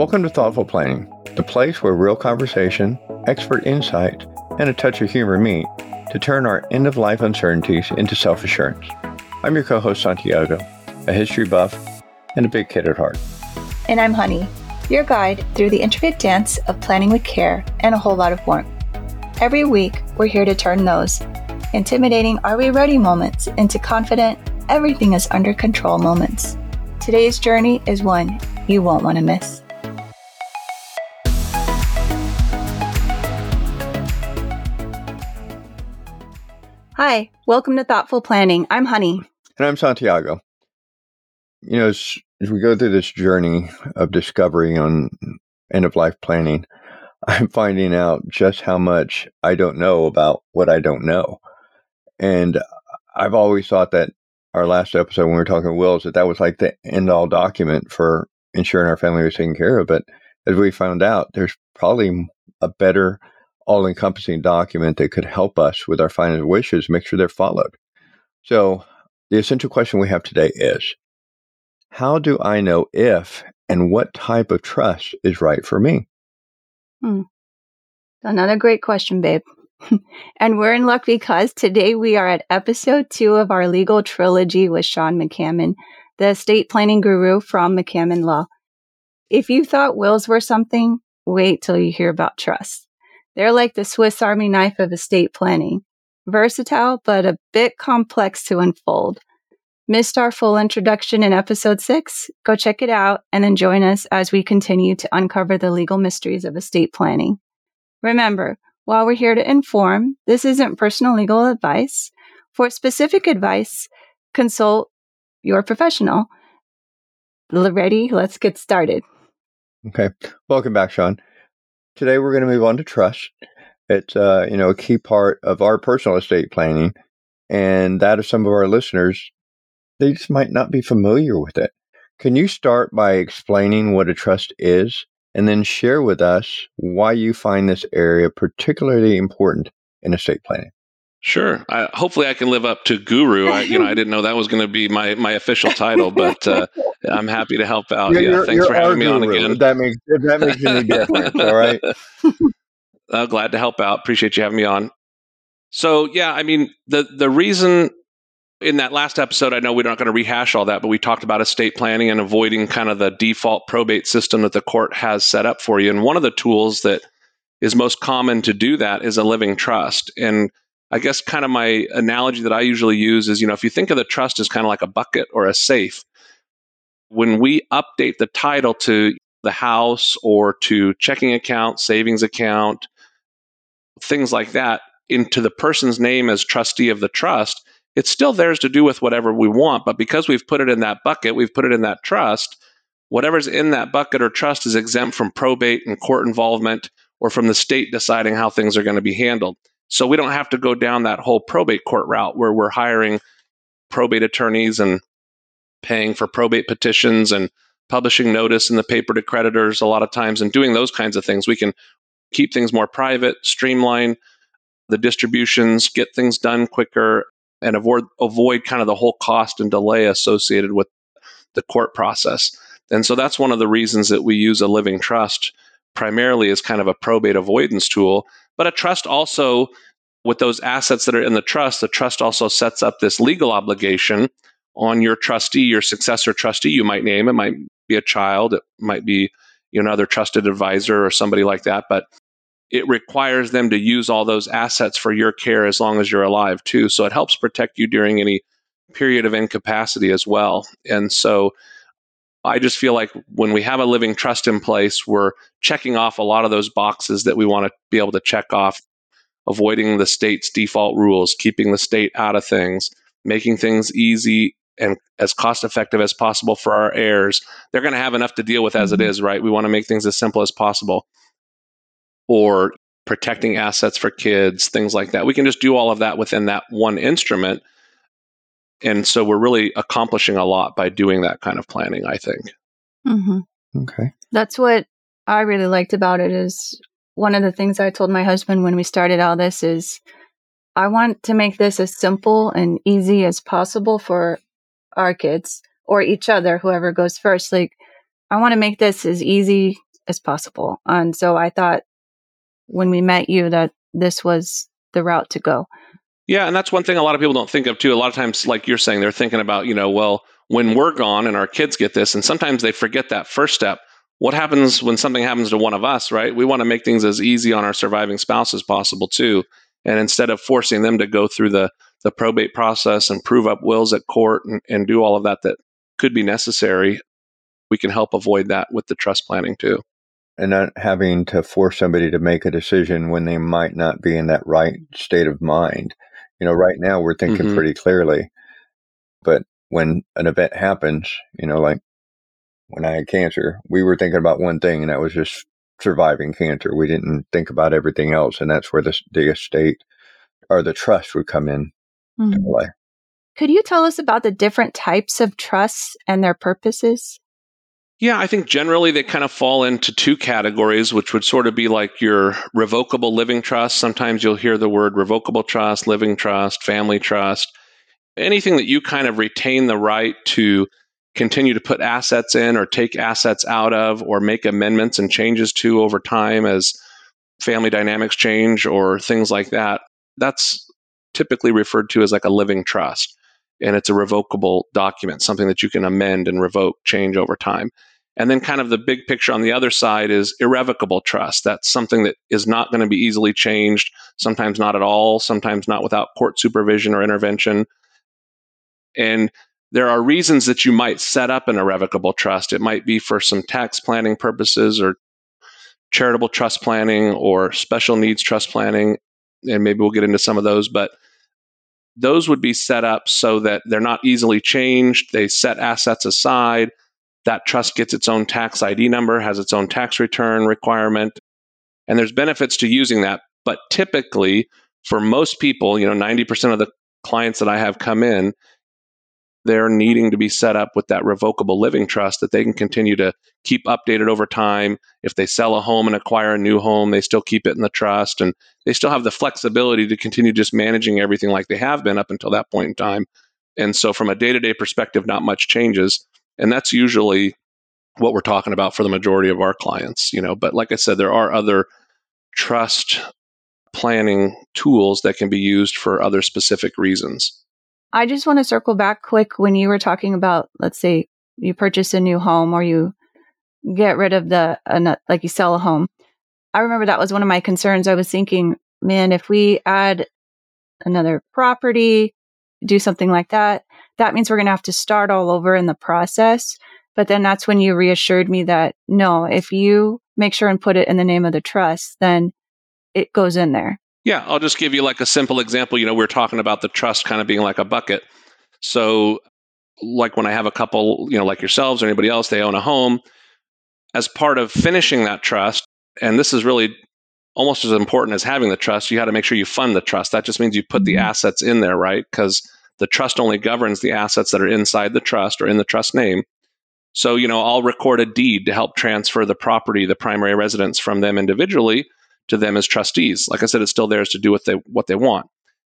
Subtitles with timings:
[0.00, 4.24] Welcome to Thoughtful Planning, the place where real conversation, expert insight,
[4.58, 5.66] and a touch of humor meet
[6.10, 8.86] to turn our end of life uncertainties into self assurance.
[9.42, 10.58] I'm your co host, Santiago,
[11.06, 11.78] a history buff
[12.34, 13.18] and a big kid at heart.
[13.90, 14.48] And I'm Honey,
[14.88, 18.40] your guide through the intricate dance of planning with care and a whole lot of
[18.46, 18.70] warmth.
[19.42, 21.20] Every week, we're here to turn those
[21.74, 24.38] intimidating are we ready moments into confident
[24.70, 26.56] everything is under control moments.
[27.00, 29.59] Today's journey is one you won't want to miss.
[37.02, 38.66] Hi, welcome to Thoughtful Planning.
[38.68, 39.22] I'm Honey.
[39.58, 40.38] And I'm Santiago.
[41.62, 45.08] You know, as, as we go through this journey of discovery on
[45.72, 46.66] end of life planning,
[47.26, 51.40] I'm finding out just how much I don't know about what I don't know.
[52.18, 52.60] And
[53.16, 54.10] I've always thought that
[54.52, 57.26] our last episode when we were talking wills that that was like the end all
[57.26, 59.86] document for ensuring our family was taken care of.
[59.86, 60.02] But
[60.46, 62.28] as we found out, there's probably
[62.60, 63.18] a better
[63.70, 67.76] all encompassing document that could help us with our final wishes, make sure they're followed.
[68.42, 68.84] So
[69.30, 70.96] the essential question we have today is
[71.90, 76.08] how do I know if and what type of trust is right for me?
[77.00, 77.22] Hmm.
[78.24, 79.42] Another great question, babe.
[80.40, 84.68] and we're in luck because today we are at episode two of our legal trilogy
[84.68, 85.74] with Shawn McCammon,
[86.18, 88.46] the estate planning guru from McCammon Law.
[89.30, 92.88] If you thought wills were something, wait till you hear about trust.
[93.36, 95.82] They're like the Swiss Army knife of estate planning.
[96.26, 99.20] Versatile, but a bit complex to unfold.
[99.88, 102.30] Missed our full introduction in episode six?
[102.44, 105.98] Go check it out and then join us as we continue to uncover the legal
[105.98, 107.38] mysteries of estate planning.
[108.02, 112.12] Remember, while we're here to inform, this isn't personal legal advice.
[112.52, 113.88] For specific advice,
[114.34, 114.90] consult
[115.42, 116.26] your professional.
[117.52, 118.08] Ready?
[118.12, 119.02] Let's get started.
[119.88, 120.10] Okay.
[120.48, 121.20] Welcome back, Shawn.
[121.96, 123.30] Today we're going to move on to trust.
[123.88, 126.94] It's uh, you know a key part of our personal estate planning,
[127.48, 129.30] and that of some of our listeners.
[129.98, 131.72] They just might not be familiar with it.
[132.18, 137.12] Can you start by explaining what a trust is and then share with us why
[137.12, 139.70] you find this area particularly important
[140.02, 140.70] in estate planning.
[141.22, 141.64] Sure.
[141.68, 143.48] I, hopefully, I can live up to guru.
[143.48, 146.10] I, you know, I didn't know that was going to be my, my official title,
[146.10, 146.66] but uh,
[147.06, 148.12] I'm happy to help out.
[148.12, 149.36] You're, yeah, you're, thanks you're for having me on guru.
[149.36, 149.58] again.
[149.58, 151.34] That makes that makes any difference.
[151.34, 151.80] all right.
[153.12, 153.98] Uh, glad to help out.
[153.98, 154.88] Appreciate you having me on.
[155.70, 157.90] So yeah, I mean the the reason
[158.60, 160.98] in that last episode, I know we're not going to rehash all that, but we
[160.98, 164.94] talked about estate planning and avoiding kind of the default probate system that the court
[164.94, 165.90] has set up for you.
[165.90, 167.02] And one of the tools that
[167.60, 170.12] is most common to do that is a living trust.
[170.18, 170.50] And
[170.90, 173.70] I guess kind of my analogy that I usually use is, you know, if you
[173.70, 176.04] think of the trust as kind of like a bucket or a safe,
[177.08, 182.86] when we update the title to the house or to checking account, savings account,
[184.02, 188.58] things like that into the person's name as trustee of the trust, it's still theirs
[188.60, 189.84] to do with whatever we want.
[189.84, 192.56] But because we've put it in that bucket, we've put it in that trust,
[193.08, 196.90] whatever's in that bucket or trust is exempt from probate and court involvement
[197.20, 199.56] or from the state deciding how things are going to be handled.
[199.90, 203.20] So we don't have to go down that whole probate court route where we're hiring
[203.90, 205.00] probate attorneys and
[205.82, 207.50] paying for probate petitions and
[207.88, 211.16] publishing notice in the paper to creditors a lot of times and doing those kinds
[211.16, 211.48] of things.
[211.48, 211.74] We can
[212.32, 214.16] keep things more private, streamline
[214.88, 217.26] the distributions, get things done quicker,
[217.62, 220.88] and avoid avoid kind of the whole cost and delay associated with
[221.54, 222.56] the court process.
[222.90, 225.52] And so that's one of the reasons that we use a living trust
[225.94, 228.26] primarily as kind of a probate avoidance tool.
[228.60, 229.68] But a trust also,
[230.22, 233.52] with those assets that are in the trust, the trust also sets up this legal
[233.52, 234.28] obligation
[234.76, 237.26] on your trustee, your successor trustee, you might name.
[237.26, 237.54] It might
[237.88, 239.30] be a child, it might be
[239.72, 241.86] you know, another trusted advisor or somebody like that.
[241.88, 242.04] But
[242.70, 246.22] it requires them to use all those assets for your care as long as you're
[246.22, 248.42] alive too so it helps protect you during any
[248.92, 251.52] period of incapacity as well and so
[252.44, 256.18] i just feel like when we have a living trust in place we're checking off
[256.18, 258.80] a lot of those boxes that we want to be able to check off
[259.48, 262.90] avoiding the state's default rules keeping the state out of things
[263.24, 267.40] making things easy and as cost effective as possible for our heirs
[267.72, 269.02] they're going to have enough to deal with as mm-hmm.
[269.02, 271.06] it is right we want to make things as simple as possible
[272.28, 272.72] or
[273.10, 275.26] protecting assets for kids, things like that.
[275.26, 277.60] We can just do all of that within that one instrument.
[278.82, 282.40] And so we're really accomplishing a lot by doing that kind of planning, I think.
[283.06, 283.40] Mm-hmm.
[283.82, 284.12] Okay.
[284.32, 284.86] That's what
[285.26, 286.80] I really liked about it is
[287.14, 290.00] one of the things I told my husband when we started all this is
[290.76, 294.38] I want to make this as simple and easy as possible for
[294.96, 297.52] our kids or each other, whoever goes first.
[297.52, 297.72] Like,
[298.30, 300.80] I want to make this as easy as possible.
[300.86, 301.82] And so I thought
[302.66, 305.66] when we met you that this was the route to go.
[306.30, 307.92] Yeah, and that's one thing a lot of people don't think of too.
[307.92, 310.94] A lot of times, like you're saying, they're thinking about, you know, well, when we're
[310.94, 313.80] gone and our kids get this, and sometimes they forget that first step.
[314.20, 316.32] What happens when something happens to one of us, right?
[316.32, 319.42] We want to make things as easy on our surviving spouse as possible too.
[319.84, 321.68] And instead of forcing them to go through the
[322.04, 325.40] the probate process and prove up wills at court and, and do all of that
[325.42, 325.56] that
[325.98, 327.00] could be necessary,
[327.72, 329.80] we can help avoid that with the trust planning too
[330.38, 334.16] and not having to force somebody to make a decision when they might not be
[334.16, 335.94] in that right state of mind.
[336.40, 337.54] You know, right now we're thinking mm-hmm.
[337.54, 338.30] pretty clearly,
[339.22, 341.78] but when an event happens, you know, like
[342.68, 345.46] when I had cancer, we were thinking about one thing, and that was just
[345.80, 346.74] surviving cancer.
[346.74, 349.78] We didn't think about everything else, and that's where the, the estate
[350.48, 351.72] or the trust would come in
[352.18, 352.32] mm-hmm.
[352.32, 352.68] to play.
[353.36, 357.20] Could you tell us about the different types of trusts and their purposes?
[358.00, 361.54] Yeah, I think generally they kind of fall into two categories, which would sort of
[361.54, 363.76] be like your revocable living trust.
[363.76, 367.52] Sometimes you'll hear the word revocable trust, living trust, family trust,
[368.16, 370.66] anything that you kind of retain the right to
[371.14, 375.52] continue to put assets in or take assets out of or make amendments and changes
[375.52, 376.72] to over time as
[377.42, 379.82] family dynamics change or things like that.
[380.16, 380.66] That's
[381.12, 383.14] typically referred to as like a living trust.
[383.60, 387.68] And it's a revocable document, something that you can amend and revoke, change over time.
[388.16, 391.44] And then, kind of the big picture on the other side is irrevocable trust.
[391.44, 395.68] That's something that is not going to be easily changed, sometimes not at all, sometimes
[395.68, 397.66] not without court supervision or intervention.
[398.96, 399.30] And
[399.72, 402.52] there are reasons that you might set up an irrevocable trust.
[402.52, 404.96] It might be for some tax planning purposes or
[405.92, 408.98] charitable trust planning or special needs trust planning.
[409.48, 410.90] And maybe we'll get into some of those, but
[411.96, 415.12] those would be set up so that they're not easily changed.
[415.12, 416.70] They set assets aside
[417.24, 421.18] that trust gets its own tax ID number, has its own tax return requirement,
[421.88, 423.22] and there's benefits to using that.
[423.44, 424.48] But typically,
[424.84, 426.70] for most people, you know, 90% of the
[427.04, 428.32] clients that I have come in,
[429.44, 432.94] they're needing to be set up with that revocable living trust that they can continue
[432.96, 433.12] to
[433.44, 434.76] keep updated over time.
[435.02, 437.62] If they sell a home and acquire a new home, they still keep it in
[437.62, 438.34] the trust and
[438.66, 442.10] they still have the flexibility to continue just managing everything like they have been up
[442.10, 443.06] until that point in time.
[443.56, 446.06] And so, from a day to day perspective, not much changes.
[446.40, 447.34] And that's usually
[447.98, 450.76] what we're talking about for the majority of our clients, you know, but like I
[450.76, 451.66] said there are other
[452.34, 453.00] trust
[453.72, 457.44] planning tools that can be used for other specific reasons.
[457.92, 461.06] I just want to circle back quick when you were talking about let's say
[461.36, 462.94] you purchase a new home or you
[463.74, 465.86] get rid of the uh, like you sell a home.
[466.54, 467.86] I remember that was one of my concerns.
[467.86, 470.06] I was thinking, man, if we add
[470.84, 472.14] another property,
[472.64, 473.64] do something like that,
[473.98, 476.56] that means we're going to have to start all over in the process.
[476.96, 480.76] But then that's when you reassured me that no, if you make sure and put
[480.76, 482.32] it in the name of the trust, then
[482.94, 483.78] it goes in there.
[484.04, 485.78] Yeah, I'll just give you like a simple example.
[485.78, 488.02] You know, we are talking about the trust kind of being like a bucket.
[488.60, 489.20] So,
[489.82, 492.54] like when I have a couple, you know, like yourselves or anybody else, they own
[492.54, 493.00] a home.
[493.94, 495.66] As part of finishing that trust,
[496.00, 496.76] and this is really
[497.34, 499.80] almost as important as having the trust, you got to make sure you fund the
[499.80, 500.12] trust.
[500.12, 501.06] That just means you put the mm-hmm.
[501.06, 502.04] assets in there, right?
[502.10, 502.42] Because
[502.78, 505.94] the trust only governs the assets that are inside the trust or in the trust
[505.94, 506.22] name.
[506.92, 510.78] So, you know, I'll record a deed to help transfer the property, the primary residence
[510.78, 511.86] from them individually
[512.28, 513.28] to them as trustees.
[513.28, 515.26] Like I said, it's still theirs to do what they what they want.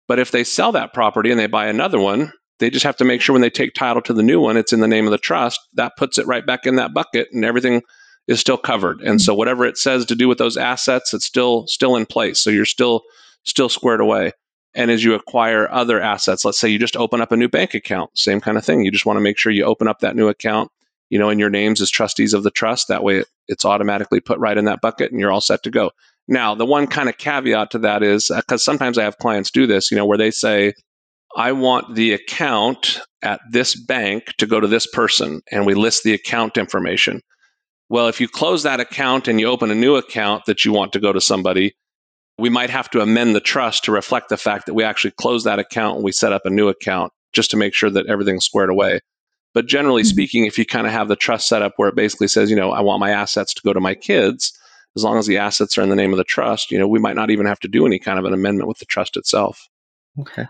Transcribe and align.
But 0.08 0.20
if 0.20 0.31
they 0.31 0.43
sell 0.43 0.72
that 0.74 0.93
property 0.93 1.31
and 1.31 1.39
they 1.39 1.48
buy 1.48 1.67
another 1.67 2.00
one, 2.00 2.31
they 2.60 2.70
just 2.70 2.86
have 2.86 2.98
to 2.98 3.05
make 3.05 3.22
sure 3.22 3.34
when 3.34 3.41
they 3.41 3.50
take 3.50 3.74
title 3.74 4.01
to 4.03 4.13
the 4.13 4.24
new 4.24 4.39
one, 4.39 4.55
it's 4.55 4.74
in 4.74 4.79
the 4.79 4.88
name 4.88 5.05
of 5.05 5.12
the 5.12 5.17
trust. 5.17 5.60
That 5.74 5.98
puts 5.98 6.17
it 6.17 6.27
right 6.27 6.46
back 6.46 6.65
in 6.65 6.75
that 6.77 6.93
bucket 6.93 7.27
and 7.34 7.43
everything 7.43 7.81
is 8.28 8.40
still 8.40 8.58
covered. 8.58 9.01
And 9.01 9.22
so 9.22 9.34
whatever 9.34 9.66
it 9.66 9.78
says 9.78 10.06
to 10.06 10.16
do 10.16 10.28
with 10.28 10.38
those 10.38 10.58
assets, 10.58 11.13
it's 11.13 11.25
still 11.25 11.68
still 11.68 11.96
in 11.96 12.06
place. 12.06 12.40
So 12.40 12.50
you're 12.50 12.66
still 12.66 13.01
still 13.44 13.70
squared 13.70 14.01
away. 14.01 14.32
And 14.74 14.90
as 14.90 15.04
you 15.04 15.13
acquire 15.13 15.70
other 15.70 16.00
assets, 16.00 16.46
let's 16.46 16.60
say 16.60 16.70
you 16.70 16.80
just 16.80 16.96
open 16.96 17.22
up 17.22 17.32
a 17.32 17.38
new 17.38 17.50
bank 17.50 17.74
account, 17.74 18.18
same 18.18 18.40
kind 18.40 18.58
of 18.58 18.63
thing. 18.63 18.86
You 18.86 18.92
just 18.92 19.06
want 19.06 19.18
to 19.18 19.22
make 19.22 19.38
sure 19.38 19.51
you 19.51 19.66
open 19.66 19.88
up 19.88 20.00
that 20.00 20.16
new 20.16 20.30
account, 20.30 20.72
you 21.10 21.20
know, 21.20 21.30
in 21.30 21.40
your 21.40 21.50
names 21.50 21.82
as 21.82 21.90
trustees 21.90 22.34
of 22.34 22.44
the 22.44 22.51
trust. 22.51 22.88
That 22.88 23.04
way 23.04 23.18
it, 23.18 23.28
it's 23.50 23.66
automatically 23.66 24.22
put 24.22 24.40
right 24.40 24.58
in 24.58 24.66
that 24.66 24.80
bucket 24.82 25.12
and 25.12 25.20
you're 25.20 25.32
all 25.32 25.42
set 25.42 25.63
to 25.63 25.72
go. 25.72 25.92
Now, 26.28 26.56
the 26.56 26.66
one 26.66 26.88
kind 26.88 27.10
of 27.10 27.18
caveat 27.18 27.72
to 27.72 27.80
that 27.80 28.04
is 28.04 28.32
because 28.34 28.62
uh, 28.62 28.63
sometimes 28.63 28.98
I 28.98 29.04
have 29.04 29.18
clients 29.18 29.51
do 29.51 29.68
this, 29.68 29.92
you 29.92 29.98
know, 29.98 30.06
where 30.06 30.18
they 30.18 30.32
say, 30.32 30.74
I 31.36 31.51
want 31.51 31.96
the 31.96 32.13
account 32.13 33.00
at 33.22 33.42
this 33.50 33.75
bank 33.75 34.34
to 34.38 34.46
go 34.46 34.60
to 34.60 34.68
this 34.68 34.88
person, 34.88 35.42
and 35.51 35.66
we 35.66 35.74
list 35.74 36.04
the 36.04 36.13
account 36.13 36.58
information. 36.58 37.22
Well, 37.91 38.07
if 38.07 38.21
you 38.21 38.29
close 38.29 38.63
that 38.63 38.79
account 38.79 39.27
and 39.27 39.38
you 39.38 39.48
open 39.48 39.69
a 39.69 39.75
new 39.75 39.98
account 39.98 40.45
that 40.45 40.63
you 40.63 40.71
want 40.71 40.93
to 40.93 41.00
go 41.01 41.12
to 41.12 41.19
somebody, 41.19 41.75
we 42.39 42.50
might 42.50 42.69
have 42.69 42.89
to 42.91 43.01
amend 43.01 43.36
the 43.36 43.41
trust 43.41 43.83
to 43.83 43.91
reflect 43.91 44.29
the 44.29 44.38
fact 44.38 44.67
that 44.67 44.74
we 44.74 44.86
actually 44.86 45.12
closed 45.12 45.45
that 45.45 45.60
account 45.60 45.95
and 45.95 46.05
we 46.05 46.13
set 46.13 46.31
up 46.31 46.45
a 46.45 46.50
new 46.50 46.69
account 46.69 47.12
just 47.33 47.51
to 47.51 47.57
make 47.57 47.74
sure 47.74 47.89
that 47.89 48.05
everything's 48.05 48.45
squared 48.45 48.69
away. 48.69 49.01
But 49.53 49.67
generally 49.67 50.03
mm-hmm. 50.03 50.07
speaking, 50.07 50.45
if 50.45 50.57
you 50.57 50.65
kind 50.65 50.88
of 50.88 50.93
have 50.93 51.10
the 51.10 51.17
trust 51.17 51.50
set 51.50 51.62
up 51.62 51.74
where 51.75 51.89
it 51.89 51.95
basically 51.98 52.29
says, 52.29 52.50
you 52.50 52.55
know, 52.55 52.71
I 52.71 52.79
want 52.79 53.01
my 53.01 53.12
assets 53.12 53.53
to 53.55 53.62
go 53.62 53.74
to 53.74 53.81
my 53.81 53.93
kids, 53.93 54.57
as 54.95 55.03
long 55.03 55.17
as 55.17 55.27
the 55.27 55.39
assets 55.39 55.77
are 55.77 55.81
in 55.81 55.89
the 55.89 55.98
name 55.98 56.13
of 56.13 56.17
the 56.17 56.24
trust, 56.24 56.71
you 56.71 56.79
know, 56.79 56.88
we 56.88 56.98
might 56.98 57.17
not 57.17 57.29
even 57.29 57.45
have 57.45 57.60
to 57.60 57.67
do 57.67 57.86
any 57.86 58.00
kind 58.00 58.17
of 58.17 58.24
an 58.24 58.33
amendment 58.33 58.69
with 58.69 58.77
the 58.77 58.86
trust 58.86 59.17
itself. 59.17 59.67
Okay. 60.17 60.45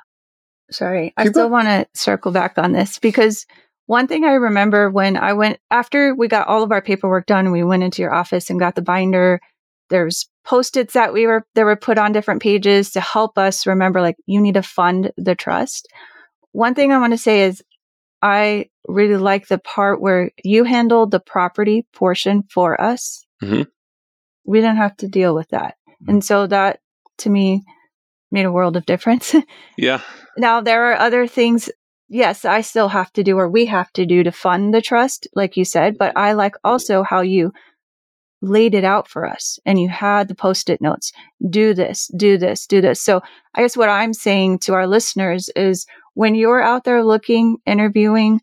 Sorry, 0.70 1.06
Keep 1.06 1.14
I 1.18 1.26
still 1.26 1.50
want 1.50 1.70
to 1.70 1.88
circle 1.96 2.32
back 2.32 2.60
on 2.60 2.74
this 2.74 3.00
because 3.00 3.48
one 3.86 4.08
thing 4.08 4.24
I 4.24 4.34
remember 4.34 4.90
when 4.90 5.18
I 5.18 5.34
went 5.34 5.60
after 5.70 6.16
we 6.16 6.28
got 6.28 6.48
all 6.48 6.64
of 6.64 6.72
our 6.72 6.82
paperwork 6.82 7.26
done, 7.26 7.52
we 7.52 7.64
went 7.64 7.84
into 7.84 8.02
your 8.02 8.14
office 8.14 8.50
and 8.50 8.60
got 8.60 8.76
the 8.76 8.82
binder. 8.82 9.40
There's 9.90 10.30
post-its 10.46 10.94
that 10.94 11.14
we 11.14 11.28
were 11.28 11.46
that 11.56 11.66
were 11.66 11.76
put 11.76 11.98
on 11.98 12.12
different 12.14 12.42
pages 12.42 12.92
to 12.92 13.02
help 13.02 13.38
us 13.38 13.68
remember 13.68 14.02
like 14.02 14.16
you 14.26 14.42
need 14.42 14.54
to 14.56 14.64
fund 14.64 15.12
the 15.18 15.36
trust. 15.36 15.88
One 16.54 16.74
thing 16.76 16.92
I 16.92 17.00
want 17.00 17.14
to 17.14 17.18
say 17.18 17.42
is 17.44 17.62
I 18.22 18.70
really 18.88 19.18
like 19.18 19.48
the 19.48 19.58
part 19.58 20.02
where 20.02 20.32
you 20.44 20.64
handled 20.64 21.12
the 21.12 21.20
property 21.20 21.86
portion 21.94 22.44
for 22.50 22.80
us 22.80 23.26
Mhm. 23.42 23.68
We 24.46 24.60
didn't 24.62 24.78
have 24.78 24.98
to 24.98 25.08
deal 25.08 25.34
with 25.36 25.50
that. 25.50 25.76
And 26.08 26.24
so 26.24 26.48
that 26.48 26.80
to 27.20 27.30
me 27.30 27.64
made 28.32 28.46
a 28.46 28.52
world 28.52 28.76
of 28.78 28.86
difference. 28.86 29.36
Yeah. 29.78 30.02
now 30.38 30.62
there 30.62 30.92
are 30.92 30.96
other 31.00 31.28
things 31.28 31.70
yes, 32.12 32.44
I 32.44 32.62
still 32.62 32.90
have 32.90 33.12
to 33.14 33.24
do 33.24 33.38
or 33.38 33.50
we 33.50 33.66
have 33.68 33.92
to 33.94 34.06
do 34.06 34.22
to 34.24 34.32
fund 34.32 34.74
the 34.74 34.82
trust, 34.82 35.28
like 35.34 35.56
you 35.56 35.64
said, 35.64 35.98
but 35.98 36.16
I 36.18 36.34
like 36.34 36.56
also 36.64 37.04
how 37.04 37.22
you 37.22 37.54
laid 38.42 38.76
it 38.76 38.84
out 38.84 39.08
for 39.08 39.26
us 39.26 39.60
and 39.66 39.80
you 39.80 39.88
had 39.88 40.28
the 40.28 40.36
post-it 40.36 40.82
notes. 40.82 41.14
Do 41.50 41.74
this, 41.74 42.12
do 42.18 42.38
this, 42.38 42.68
do 42.68 42.82
this. 42.82 43.02
So 43.02 43.22
I 43.56 43.62
guess 43.62 43.78
what 43.78 43.90
I'm 43.90 44.14
saying 44.14 44.60
to 44.60 44.74
our 44.74 44.88
listeners 44.88 45.50
is 45.56 45.86
when 46.14 46.36
you're 46.36 46.62
out 46.62 46.84
there 46.84 47.04
looking, 47.04 47.58
interviewing 47.66 48.42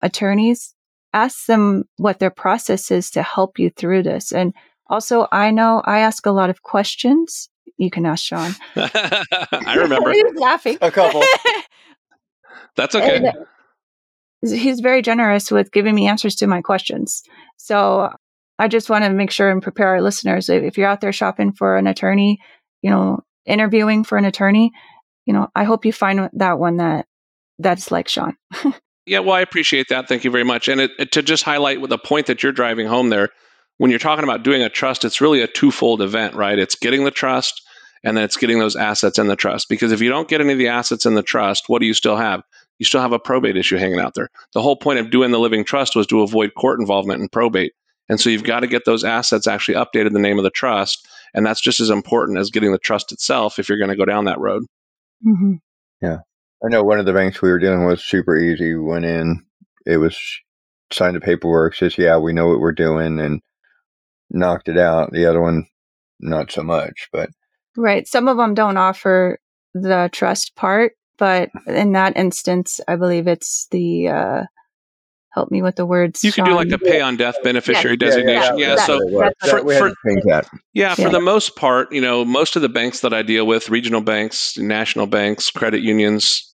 attorneys, 0.00 0.74
ask 1.12 1.46
them 1.46 1.84
what 1.96 2.20
their 2.20 2.30
process 2.30 2.90
is 2.92 3.10
to 3.10 3.22
help 3.22 3.58
you 3.58 3.70
through 3.70 4.04
this. 4.04 4.30
And 4.30 4.54
also, 4.88 5.26
I 5.32 5.50
know 5.50 5.82
I 5.84 5.98
ask 5.98 6.26
a 6.26 6.30
lot 6.30 6.48
of 6.48 6.62
questions. 6.62 7.48
You 7.76 7.90
can 7.90 8.06
ask 8.06 8.24
Shawn. 8.24 8.54
I 8.76 9.74
remember. 9.76 10.12
He's 10.12 10.34
laughing. 10.34 10.78
A 10.80 10.90
couple. 10.90 11.22
That's 12.76 12.94
okay. 12.94 13.32
He's 14.42 14.80
very 14.80 15.02
generous 15.02 15.50
with 15.50 15.72
giving 15.72 15.94
me 15.94 16.06
answers 16.08 16.36
to 16.36 16.46
my 16.46 16.60
questions. 16.62 17.22
So 17.56 18.10
I 18.58 18.68
just 18.68 18.88
want 18.88 19.04
to 19.04 19.10
make 19.10 19.30
sure 19.30 19.50
and 19.50 19.62
prepare 19.62 19.88
our 19.88 20.02
listeners. 20.02 20.48
If 20.48 20.78
you're 20.78 20.86
out 20.88 21.00
there 21.00 21.12
shopping 21.12 21.52
for 21.52 21.76
an 21.76 21.86
attorney, 21.86 22.38
you 22.82 22.90
know, 22.90 23.20
interviewing 23.46 24.04
for 24.04 24.16
an 24.16 24.24
attorney, 24.24 24.70
you 25.26 25.32
know, 25.32 25.48
I 25.56 25.64
hope 25.64 25.84
you 25.84 25.92
find 25.92 26.30
that 26.34 26.58
one 26.58 26.76
that 26.76 27.06
that's 27.58 27.90
like 27.90 28.08
Shawn. 28.08 28.36
Yeah, 29.08 29.20
well, 29.20 29.32
I 29.36 29.40
appreciate 29.40 29.86
that. 29.88 30.06
Thank 30.06 30.24
you 30.24 30.30
very 30.30 30.44
much. 30.44 30.68
And 30.68 30.82
it, 30.82 30.90
it- 30.98 31.12
to 31.12 31.22
just 31.22 31.42
highlight 31.42 31.80
with 31.80 31.88
the 31.88 31.96
point 31.96 32.26
that 32.26 32.42
you're 32.42 32.52
driving 32.52 32.86
home 32.86 33.08
there, 33.08 33.30
when 33.78 33.88
you're 33.90 33.98
talking 33.98 34.22
about 34.22 34.42
doing 34.42 34.60
a 34.60 34.68
trust, 34.68 35.02
it's 35.02 35.22
really 35.22 35.40
a 35.40 35.46
twofold 35.46 36.02
event, 36.02 36.34
right? 36.34 36.58
It's 36.58 36.74
getting 36.74 37.04
the 37.04 37.10
trust 37.10 37.62
and 38.04 38.16
then 38.16 38.24
it's 38.24 38.36
getting 38.36 38.58
those 38.58 38.76
assets 38.76 39.18
in 39.18 39.26
the 39.26 39.36
trust. 39.36 39.68
Because 39.68 39.92
if 39.92 40.00
you 40.00 40.08
don't 40.08 40.28
get 40.28 40.40
any 40.40 40.52
of 40.52 40.58
the 40.58 40.68
assets 40.68 41.06
in 41.06 41.14
the 41.14 41.22
trust, 41.22 41.68
what 41.68 41.80
do 41.80 41.86
you 41.86 41.94
still 41.94 42.16
have? 42.16 42.42
You 42.78 42.86
still 42.86 43.00
have 43.00 43.12
a 43.12 43.18
probate 43.18 43.56
issue 43.56 43.76
hanging 43.76 44.00
out 44.00 44.14
there. 44.14 44.28
The 44.54 44.62
whole 44.62 44.76
point 44.76 45.00
of 45.00 45.10
doing 45.10 45.30
the 45.30 45.40
living 45.40 45.64
trust 45.64 45.96
was 45.96 46.06
to 46.08 46.22
avoid 46.22 46.54
court 46.54 46.80
involvement 46.80 47.20
in 47.20 47.28
probate. 47.28 47.72
And 48.08 48.20
so 48.20 48.30
you've 48.30 48.44
got 48.44 48.60
to 48.60 48.66
get 48.66 48.84
those 48.84 49.04
assets 49.04 49.46
actually 49.46 49.74
updated 49.74 50.08
in 50.08 50.12
the 50.14 50.20
name 50.20 50.38
of 50.38 50.44
the 50.44 50.50
trust. 50.50 51.06
And 51.34 51.44
that's 51.44 51.60
just 51.60 51.80
as 51.80 51.90
important 51.90 52.38
as 52.38 52.50
getting 52.50 52.72
the 52.72 52.78
trust 52.78 53.12
itself 53.12 53.58
if 53.58 53.68
you're 53.68 53.78
going 53.78 53.90
to 53.90 53.96
go 53.96 54.04
down 54.04 54.24
that 54.26 54.38
road. 54.38 54.62
Mm-hmm. 55.26 55.54
I 56.64 56.68
know 56.68 56.82
one 56.82 56.98
of 56.98 57.06
the 57.06 57.12
banks 57.12 57.40
we 57.40 57.50
were 57.50 57.60
dealing 57.60 57.86
with 57.86 58.00
super 58.00 58.36
easy. 58.36 58.74
Went 58.74 59.04
in, 59.04 59.44
it 59.86 59.98
was 59.98 60.18
signed 60.92 61.14
the 61.14 61.20
paperwork, 61.20 61.74
says, 61.74 61.96
"Yeah, 61.96 62.18
we 62.18 62.32
know 62.32 62.48
what 62.48 62.58
we're 62.58 62.72
doing," 62.72 63.20
and 63.20 63.40
knocked 64.30 64.68
it 64.68 64.76
out. 64.76 65.12
The 65.12 65.26
other 65.26 65.40
one, 65.40 65.66
not 66.18 66.50
so 66.50 66.62
much. 66.62 67.08
But 67.12 67.30
Right. 67.80 68.06
Some 68.08 68.26
of 68.26 68.36
them 68.36 68.54
don't 68.54 68.76
offer 68.76 69.38
the 69.72 70.10
trust 70.12 70.56
part, 70.56 70.92
but 71.16 71.50
in 71.66 71.92
that 71.92 72.16
instance, 72.16 72.80
I 72.88 72.96
believe 72.96 73.28
it's 73.28 73.68
the 73.70 74.08
uh, 74.08 74.42
help 75.30 75.50
me 75.52 75.62
with 75.62 75.76
the 75.76 75.86
words. 75.86 76.24
You 76.24 76.32
can 76.32 76.44
do 76.44 76.54
like 76.54 76.72
a 76.72 76.78
pay 76.78 77.00
on 77.00 77.16
death 77.16 77.36
beneficiary 77.44 77.96
Yeah, 78.00 78.06
designation. 78.08 78.58
Yeah, 78.58 78.74
that- 78.74 78.86
so 78.86 78.98
that's 78.98 79.04
what 79.04 79.12
it 79.12 79.14
was. 79.14 79.32
that's 79.40 79.52
what- 79.52 79.64
we 79.64 79.74
had 79.74 79.80
for- 79.80 80.20
that. 80.26 80.48
Yeah, 80.74 80.94
for 80.96 81.08
the 81.08 81.20
most 81.20 81.54
part, 81.54 81.92
you 81.92 82.00
know, 82.00 82.24
most 82.24 82.56
of 82.56 82.62
the 82.62 82.68
banks 82.68 83.00
that 83.00 83.14
I 83.14 83.22
deal 83.22 83.46
with, 83.46 83.68
regional 83.70 84.00
banks, 84.00 84.58
national 84.58 85.06
banks, 85.06 85.50
credit 85.50 85.82
unions, 85.82 86.52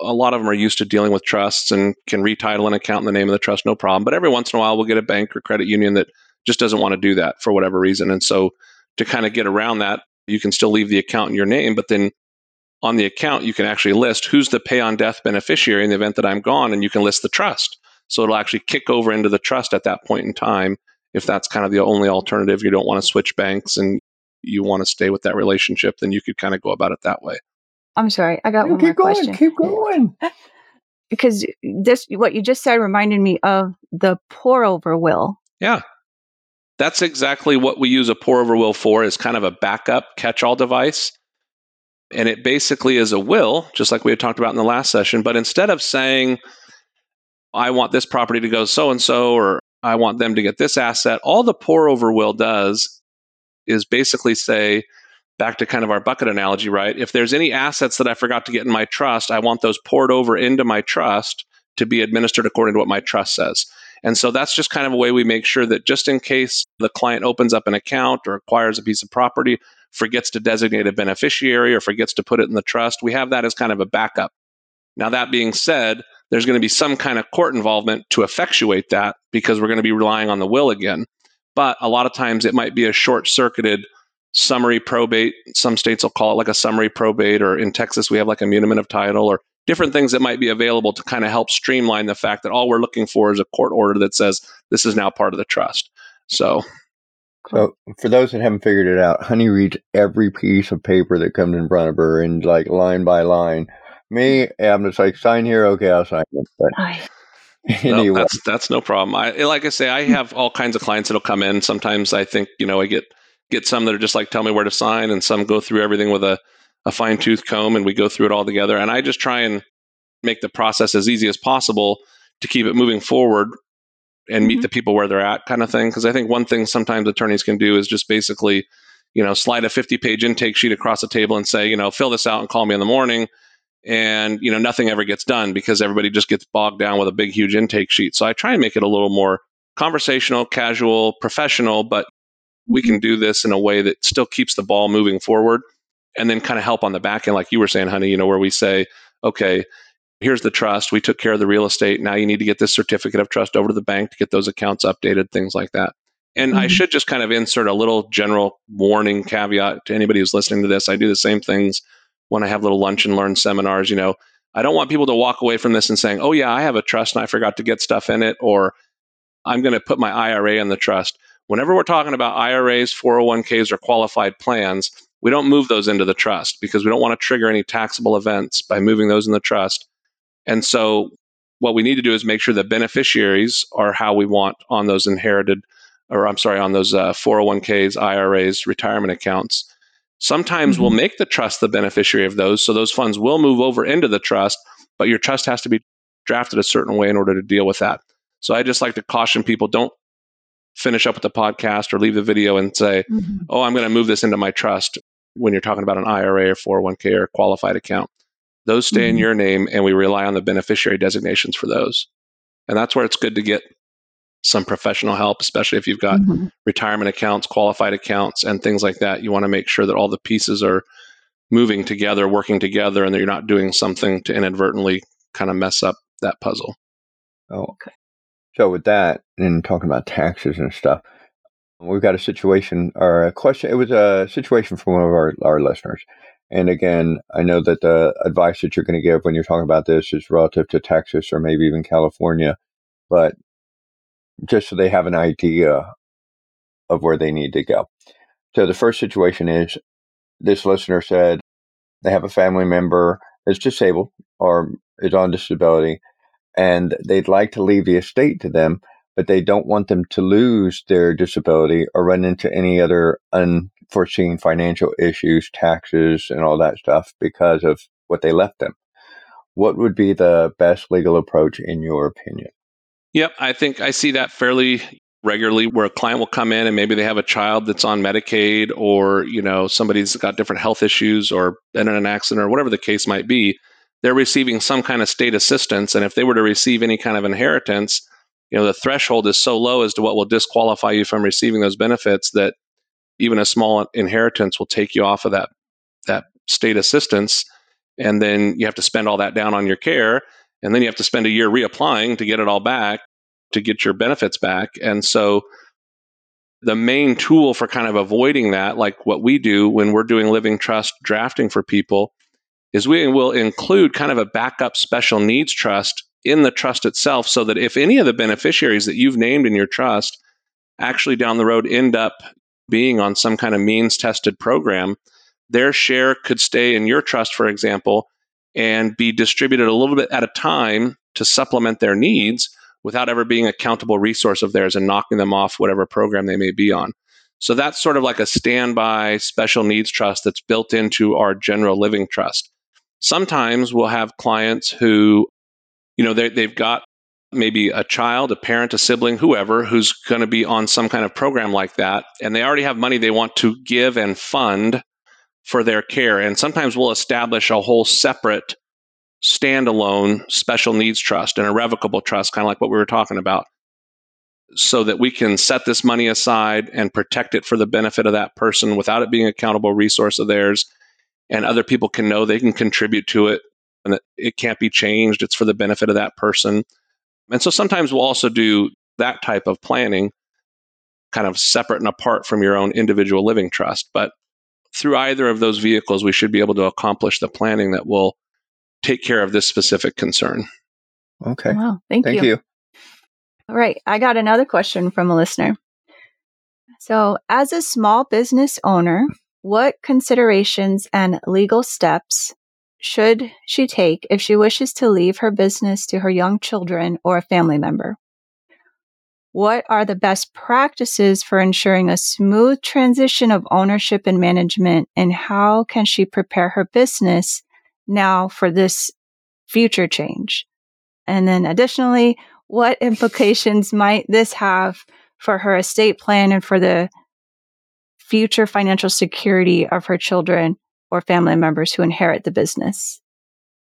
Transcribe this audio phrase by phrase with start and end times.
[0.00, 3.00] a lot of them are used to dealing with trusts and can retitle an account
[3.00, 4.04] in the name of the trust, no problem.
[4.04, 6.06] But every once in a while, we'll get a bank or credit union that
[6.46, 8.10] just doesn't want to do that for whatever reason.
[8.10, 8.50] And so
[8.98, 10.00] to kind of get around that,
[10.30, 12.10] you can still leave the account in your name, but then
[12.82, 15.96] on the account, you can actually list who's the pay on death beneficiary in the
[15.96, 17.78] event that I'm gone, and you can list the trust.
[18.08, 20.76] So it'll actually kick over into the trust at that point in time
[21.14, 22.62] if that's kind of the only alternative.
[22.62, 24.00] You don't want to switch banks and
[24.42, 27.00] you want to stay with that relationship, then you could kind of go about it
[27.02, 27.38] that way.
[27.96, 28.40] I'm sorry.
[28.44, 29.14] I got one more keep going.
[29.14, 29.34] question.
[29.34, 30.16] Keep going.
[31.10, 35.38] because this what you just said reminded me of the pour over will.
[36.80, 40.16] That's exactly what we use a pour over will for is kind of a backup
[40.16, 41.12] catch-all device.
[42.10, 44.90] And it basically is a will, just like we had talked about in the last
[44.90, 45.20] session.
[45.20, 46.38] But instead of saying,
[47.52, 50.56] I want this property to go so and so, or I want them to get
[50.56, 53.02] this asset, all the pour over will does
[53.66, 54.84] is basically say,
[55.38, 56.98] back to kind of our bucket analogy, right?
[56.98, 59.78] If there's any assets that I forgot to get in my trust, I want those
[59.84, 61.44] poured over into my trust
[61.76, 63.66] to be administered according to what my trust says.
[64.02, 66.66] And so that's just kind of a way we make sure that just in case
[66.78, 69.58] the client opens up an account or acquires a piece of property,
[69.90, 73.30] forgets to designate a beneficiary or forgets to put it in the trust, we have
[73.30, 74.32] that as kind of a backup.
[74.96, 78.90] Now, that being said, there's going to be some kind of court involvement to effectuate
[78.90, 81.04] that because we're going to be relying on the will again.
[81.54, 83.84] But a lot of times it might be a short circuited
[84.32, 85.34] summary probate.
[85.56, 88.40] Some states will call it like a summary probate, or in Texas, we have like
[88.40, 89.40] a muniment of title, or
[89.70, 92.68] different things that might be available to kind of help streamline the fact that all
[92.68, 94.40] we're looking for is a court order that says
[94.72, 95.90] this is now part of the trust.
[96.26, 96.62] So,
[97.48, 101.34] So for those that haven't figured it out, Honey reads every piece of paper that
[101.34, 103.68] comes in front of her and like line by line.
[104.10, 106.48] Me, I'm just like sign here, okay, I'll sign it.
[106.58, 107.00] But I,
[107.84, 109.14] no, that's that's no problem.
[109.14, 111.62] I like I say, I have all kinds of clients that'll come in.
[111.62, 113.04] Sometimes I think you know I get
[113.52, 115.84] get some that are just like tell me where to sign, and some go through
[115.84, 116.40] everything with a
[116.86, 118.76] a fine tooth comb, and we go through it all together.
[118.76, 119.62] And I just try and
[120.22, 121.98] make the process as easy as possible
[122.40, 123.48] to keep it moving forward
[124.30, 124.62] and meet Mhm.
[124.62, 125.88] the people where they're at, kind of thing.
[125.88, 128.66] Because I think one thing sometimes attorneys can do is just basically,
[129.14, 131.90] you know, slide a 50 page intake sheet across the table and say, you know,
[131.90, 133.28] fill this out and call me in the morning.
[133.84, 137.12] And, you know, nothing ever gets done because everybody just gets bogged down with a
[137.12, 138.14] big, huge intake sheet.
[138.14, 139.40] So I try and make it a little more
[139.76, 142.06] conversational, casual, professional, but
[142.68, 145.62] we can do this in a way that still keeps the ball moving forward
[146.18, 148.16] and then kind of help on the back end, like you were saying, honey, you
[148.16, 148.86] know, where we say,
[149.22, 149.64] okay,
[150.20, 150.92] here's the trust.
[150.92, 152.00] We took care of the real estate.
[152.00, 154.30] Now you need to get this certificate of trust over to the bank to get
[154.30, 155.94] those accounts updated, things like that.
[156.36, 156.70] And I Mhm.
[156.70, 160.68] should just kind of insert a little general warning caveat to anybody who's listening to
[160.68, 160.88] this.
[160.88, 161.82] I do the same things
[162.28, 163.90] when I have little lunch and learn seminars.
[163.90, 164.14] You know,
[164.54, 166.76] I don't want people to walk away from this and saying, oh, yeah, I have
[166.76, 168.74] a trust and I forgot to get stuff in it, or
[169.44, 171.18] I'm going to put my IRA in the trust.
[171.46, 174.90] Whenever we're talking about IRAs, 401ks, or qualified plans,
[175.22, 178.16] we don't move those into the trust because we don't want to trigger any taxable
[178.16, 179.86] events by moving those in the trust.
[180.46, 181.10] And so,
[181.58, 184.86] what we need to do is make sure the beneficiaries are how we want on
[184.86, 185.60] those inherited
[186.10, 189.64] or I'm sorry, on those uh, 401ks, IRAs, retirement accounts.
[190.18, 190.82] Sometimes mm-hmm.
[190.82, 192.64] we'll make the trust the beneficiary of those.
[192.64, 194.58] So those funds will move over into the trust,
[194.98, 195.80] but your trust has to be
[196.26, 198.00] drafted a certain way in order to deal with that.
[198.40, 199.92] So I just like to caution people don't
[200.76, 203.44] finish up with the podcast or leave the video and say, mm-hmm.
[203.48, 204.98] oh, I'm going to move this into my trust
[205.34, 208.10] when you're talking about an IRA or 401k or qualified account.
[208.66, 209.10] Those stay mm-hmm.
[209.10, 212.06] in your name and we rely on the beneficiary designations for those.
[212.68, 213.62] And that's where it's good to get
[214.42, 216.46] some professional help, especially if you've got mm-hmm.
[216.64, 219.22] retirement accounts, qualified accounts, and things like that.
[219.22, 220.82] You want to make sure that all the pieces are
[221.50, 225.02] moving together, working together, and that you're not doing something to inadvertently
[225.34, 226.74] kind of mess up that puzzle.
[227.50, 227.92] Oh, okay.
[228.56, 231.02] So with that, and talking about taxes and stuff,
[231.80, 233.70] we've got a situation or a question.
[233.70, 236.04] It was a situation from one of our, our listeners.
[236.50, 239.64] And again, I know that the advice that you're going to give when you're talking
[239.64, 242.56] about this is relative to Texas or maybe even California,
[243.08, 243.34] but
[244.44, 245.94] just so they have an idea
[246.88, 247.88] of where they need to go.
[248.56, 249.78] So the first situation is
[250.40, 251.40] this listener said
[252.02, 256.00] they have a family member that's disabled or is on disability
[256.56, 258.80] and they'd like to leave the estate to them,
[259.20, 264.38] but they don't want them to lose their disability or run into any other unforeseen
[264.38, 268.72] financial issues, taxes, and all that stuff because of what they left them.
[269.52, 272.48] What would be the best legal approach in your opinion?
[273.12, 274.80] Yep, I think I see that fairly
[275.22, 278.00] regularly where a client will come in and maybe they have a child that's on
[278.00, 282.48] Medicaid or, you know, somebody's got different health issues or been in an accident or
[282.48, 283.58] whatever the case might be.
[284.02, 285.94] They're receiving some kind of state assistance.
[285.94, 288.00] And if they were to receive any kind of inheritance,
[288.50, 291.60] you know, the threshold is so low as to what will disqualify you from receiving
[291.60, 292.54] those benefits that
[293.18, 295.50] even a small inheritance will take you off of that
[296.06, 297.44] that state assistance.
[297.98, 300.22] And then you have to spend all that down on your care
[300.62, 303.00] and then you have to spend a year reapplying to get it all back
[303.52, 305.42] to get your benefits back and so
[306.62, 310.28] the main tool for kind of avoiding that like what we do when we're doing
[310.28, 312.12] living trust drafting for people
[312.72, 317.26] is we will include kind of a backup special needs trust in the trust itself
[317.26, 320.18] so that if any of the beneficiaries that you've named in your trust
[320.78, 322.18] actually down the road end up
[322.68, 324.96] being on some kind of means tested program
[325.48, 328.08] their share could stay in your trust for example
[328.54, 332.50] and be distributed a little bit at a time to supplement their needs
[332.82, 336.36] without ever being a countable resource of theirs and knocking them off whatever program they
[336.36, 336.92] may be on.
[337.38, 341.78] So that's sort of like a standby special needs trust that's built into our general
[341.78, 342.50] living trust.
[343.00, 345.26] Sometimes we'll have clients who,
[346.00, 346.82] you know, they've got
[347.30, 351.04] maybe a child, a parent, a sibling, whoever, who's going to be on some kind
[351.04, 354.82] of program like that, and they already have money they want to give and fund
[355.44, 356.18] for their care.
[356.18, 358.54] And sometimes we'll establish a whole separate
[359.22, 363.44] standalone special needs trust, an irrevocable trust, kind of like what we were talking about,
[364.54, 368.14] so that we can set this money aside and protect it for the benefit of
[368.14, 370.64] that person without it being a accountable resource of theirs.
[371.28, 373.42] And other people can know they can contribute to it
[373.84, 375.22] and that it can't be changed.
[375.22, 376.64] It's for the benefit of that person.
[377.30, 380.10] And so sometimes we'll also do that type of planning
[381.12, 383.90] kind of separate and apart from your own individual living trust.
[383.92, 384.12] But
[384.74, 388.16] through either of those vehicles, we should be able to accomplish the planning that will
[388.82, 390.44] take care of this specific concern.
[391.26, 391.52] Okay.
[391.52, 391.80] Wow.
[391.88, 392.12] Thank, you.
[392.12, 392.28] Thank you.
[392.30, 392.40] you.
[393.48, 393.80] All right.
[393.86, 395.56] I got another question from a listener.
[396.78, 399.06] So, as a small business owner,
[399.42, 402.34] what considerations and legal steps
[402.80, 407.18] should she take if she wishes to leave her business to her young children or
[407.18, 407.96] a family member?
[409.32, 414.88] What are the best practices for ensuring a smooth transition of ownership and management?
[414.96, 417.42] And how can she prepare her business
[417.86, 418.90] now for this
[419.46, 420.46] future change?
[421.06, 422.16] And then additionally,
[422.46, 424.78] what implications might this have
[425.18, 426.88] for her estate plan and for the
[427.98, 430.56] future financial security of her children
[430.90, 433.00] or family members who inherit the business?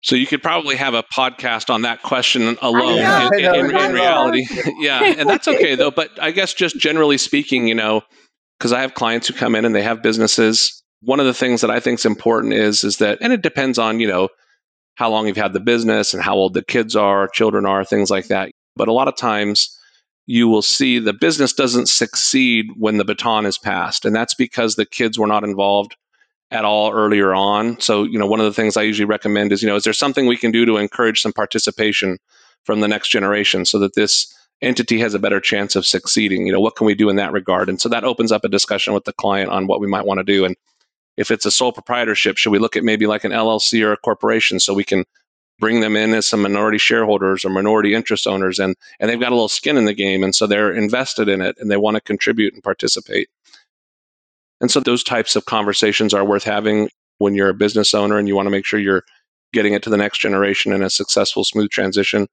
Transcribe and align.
So 0.05 0.17
you 0.17 0.27
could 0.27 0.43
probably 0.43 0.77
have 0.77 0.93
a 0.93 1.03
podcast 1.03 1.71
on 1.71 1.83
that 1.83 2.03
question 2.03 2.59
alone 2.61 2.97
know, 2.97 3.31
in, 3.33 3.45
in, 3.45 3.55
in, 3.55 3.77
in 3.77 3.93
reality. 3.93 4.47
yeah. 4.79 5.03
And 5.03 5.29
that's 5.29 5.49
okay 5.49 5.75
though. 5.77 5.91
But 5.91 6.11
I 6.21 6.31
guess 6.31 6.53
just 6.53 6.79
generally 6.79 7.17
speaking, 7.17 7.69
you 7.69 7.75
know, 7.75 8.03
because 8.59 8.73
I 8.73 8.83
have 8.83 8.93
clients 8.93 9.29
who 9.29 9.35
come 9.35 9.55
in 9.55 9.65
and 9.65 9.75
they 9.75 9.83
have 9.83 10.03
businesses. 10.03 10.83
One 11.01 11.21
of 11.21 11.27
the 11.27 11.33
things 11.33 11.63
that 11.63 11.71
I 11.71 11.81
think 11.81 12.01
is 12.01 12.05
important 12.05 12.53
is 12.53 12.85
is 12.85 12.99
that 12.99 13.19
and 13.23 13.33
it 13.33 13.41
depends 13.41 13.79
on, 13.79 13.99
you 13.99 14.07
know, 14.07 14.29
how 14.97 15.09
long 15.09 15.27
you've 15.27 15.39
had 15.39 15.55
the 15.55 15.61
business 15.61 16.13
and 16.13 16.23
how 16.23 16.35
old 16.35 16.53
the 16.53 16.63
kids 16.63 16.95
are, 16.95 17.27
children 17.29 17.65
are, 17.65 17.83
things 17.83 18.11
like 18.11 18.29
that. 18.29 18.51
But 18.77 18.89
a 18.89 18.93
lot 18.93 19.09
of 19.09 19.17
times 19.17 19.75
you 20.27 20.49
will 20.49 20.63
see 20.63 20.99
the 20.99 21.15
business 21.15 21.55
doesn't 21.55 21.89
succeed 21.89 22.67
when 22.77 22.99
the 22.99 23.05
baton 23.07 23.47
is 23.47 23.57
passed. 23.57 24.05
And 24.05 24.15
that's 24.15 24.35
because 24.35 24.77
the 24.77 24.87
kids 24.87 25.19
were 25.19 25.27
not 25.27 25.45
involved 25.45 25.97
at 26.51 26.65
all 26.65 26.93
earlier 26.93 27.35
on. 27.35 27.81
So, 27.81 28.05
you 28.05 28.19
know, 28.19 28.27
one 28.27 28.41
of 28.41 28.47
the 28.47 28.53
things 28.53 28.77
I 28.77 28.83
usually 28.83 29.07
recommend 29.07 29.53
is, 29.53 29.63
you 29.63 29.69
know, 29.69 29.77
is 29.77 29.85
there 29.85 29.93
something 29.93 30.27
we 30.27 30.37
can 30.37 30.51
do 30.51 30.65
to 30.67 30.77
encourage 30.77 31.21
some 31.21 31.33
participation 31.33 32.19
from 32.65 32.81
the 32.81 32.89
next 32.89 33.09
generation 33.09 33.65
so 33.65 33.79
that 33.81 33.95
this 33.95 34.33
entity 34.63 34.99
has 35.01 35.15
a 35.15 35.19
better 35.19 35.41
chance 35.41 35.75
of 35.75 35.87
succeeding? 35.87 36.47
You 36.47 36.53
know, 36.53 36.61
what 36.61 36.77
can 36.77 36.87
we 36.87 36.95
do 36.95 37.09
in 37.09 37.17
that 37.17 37.33
regard? 37.33 37.69
And 37.69 37.81
so 37.81 37.89
that 37.89 38.05
opens 38.05 38.31
up 38.31 38.45
a 38.45 38.49
discussion 38.49 38.95
with 38.95 39.05
the 39.05 39.13
client 39.13 39.51
on 39.51 39.67
what 39.67 39.81
we 39.81 39.89
might 39.89 40.07
want 40.07 40.19
to 40.19 40.25
do. 40.25 40.45
And 40.45 40.57
if 41.17 41.31
it's 41.31 41.47
a 41.47 41.51
sole 41.51 41.73
proprietorship, 41.73 42.37
should 42.37 42.51
we 42.51 42.59
look 42.59 42.77
at 42.77 42.85
maybe 42.85 43.07
like 43.07 43.25
an 43.25 43.33
LLC 43.33 43.85
or 43.85 43.93
a 43.93 43.97
corporation 43.97 44.61
so 44.61 44.75
we 44.75 44.85
can 44.85 45.05
bring 45.59 45.81
them 45.81 45.97
in 45.97 46.15
as 46.15 46.27
some 46.27 46.43
minority 46.43 46.79
shareholders 46.79 47.45
or 47.45 47.51
minority 47.51 47.95
interest 47.95 48.27
owners 48.27 48.59
and 48.59 48.75
and 48.99 49.09
they've 49.09 49.21
got 49.21 49.31
a 49.31 49.37
little 49.37 49.49
skin 49.49 49.77
in 49.77 49.85
the 49.85 49.95
game 49.95 50.25
and 50.25 50.35
so 50.35 50.47
they're 50.47 50.73
invested 50.73 51.29
in 51.29 51.41
it 51.41 51.57
and 51.59 51.71
they 51.71 51.77
want 51.77 51.95
to 51.95 52.01
contribute 52.01 52.55
and 52.55 52.63
participate 52.63 53.29
and 54.61 54.71
so 54.71 54.81
those 54.81 55.03
types 55.03 55.37
of 55.37 55.45
conversations 55.45 56.15
are 56.15 56.25
worth 56.25 56.45
having 56.45 56.89
when 57.19 57.35
you're 57.35 57.49
a 57.49 57.55
business 57.55 57.95
owner 57.95 58.19
and 58.19 58.29
you 58.29 58.35
want 58.35 58.47
to 58.47 58.51
make 58.51 58.65
sure 58.65 58.79
you're 58.81 59.05
getting 59.53 59.75
it 59.75 59.83
to 59.85 59.91
the 59.91 59.97
next 59.97 60.19
generation 60.19 60.73
in 60.73 60.83
a 60.83 60.91
successful 60.91 61.45
smooth 61.45 61.71
transition. 61.71 62.27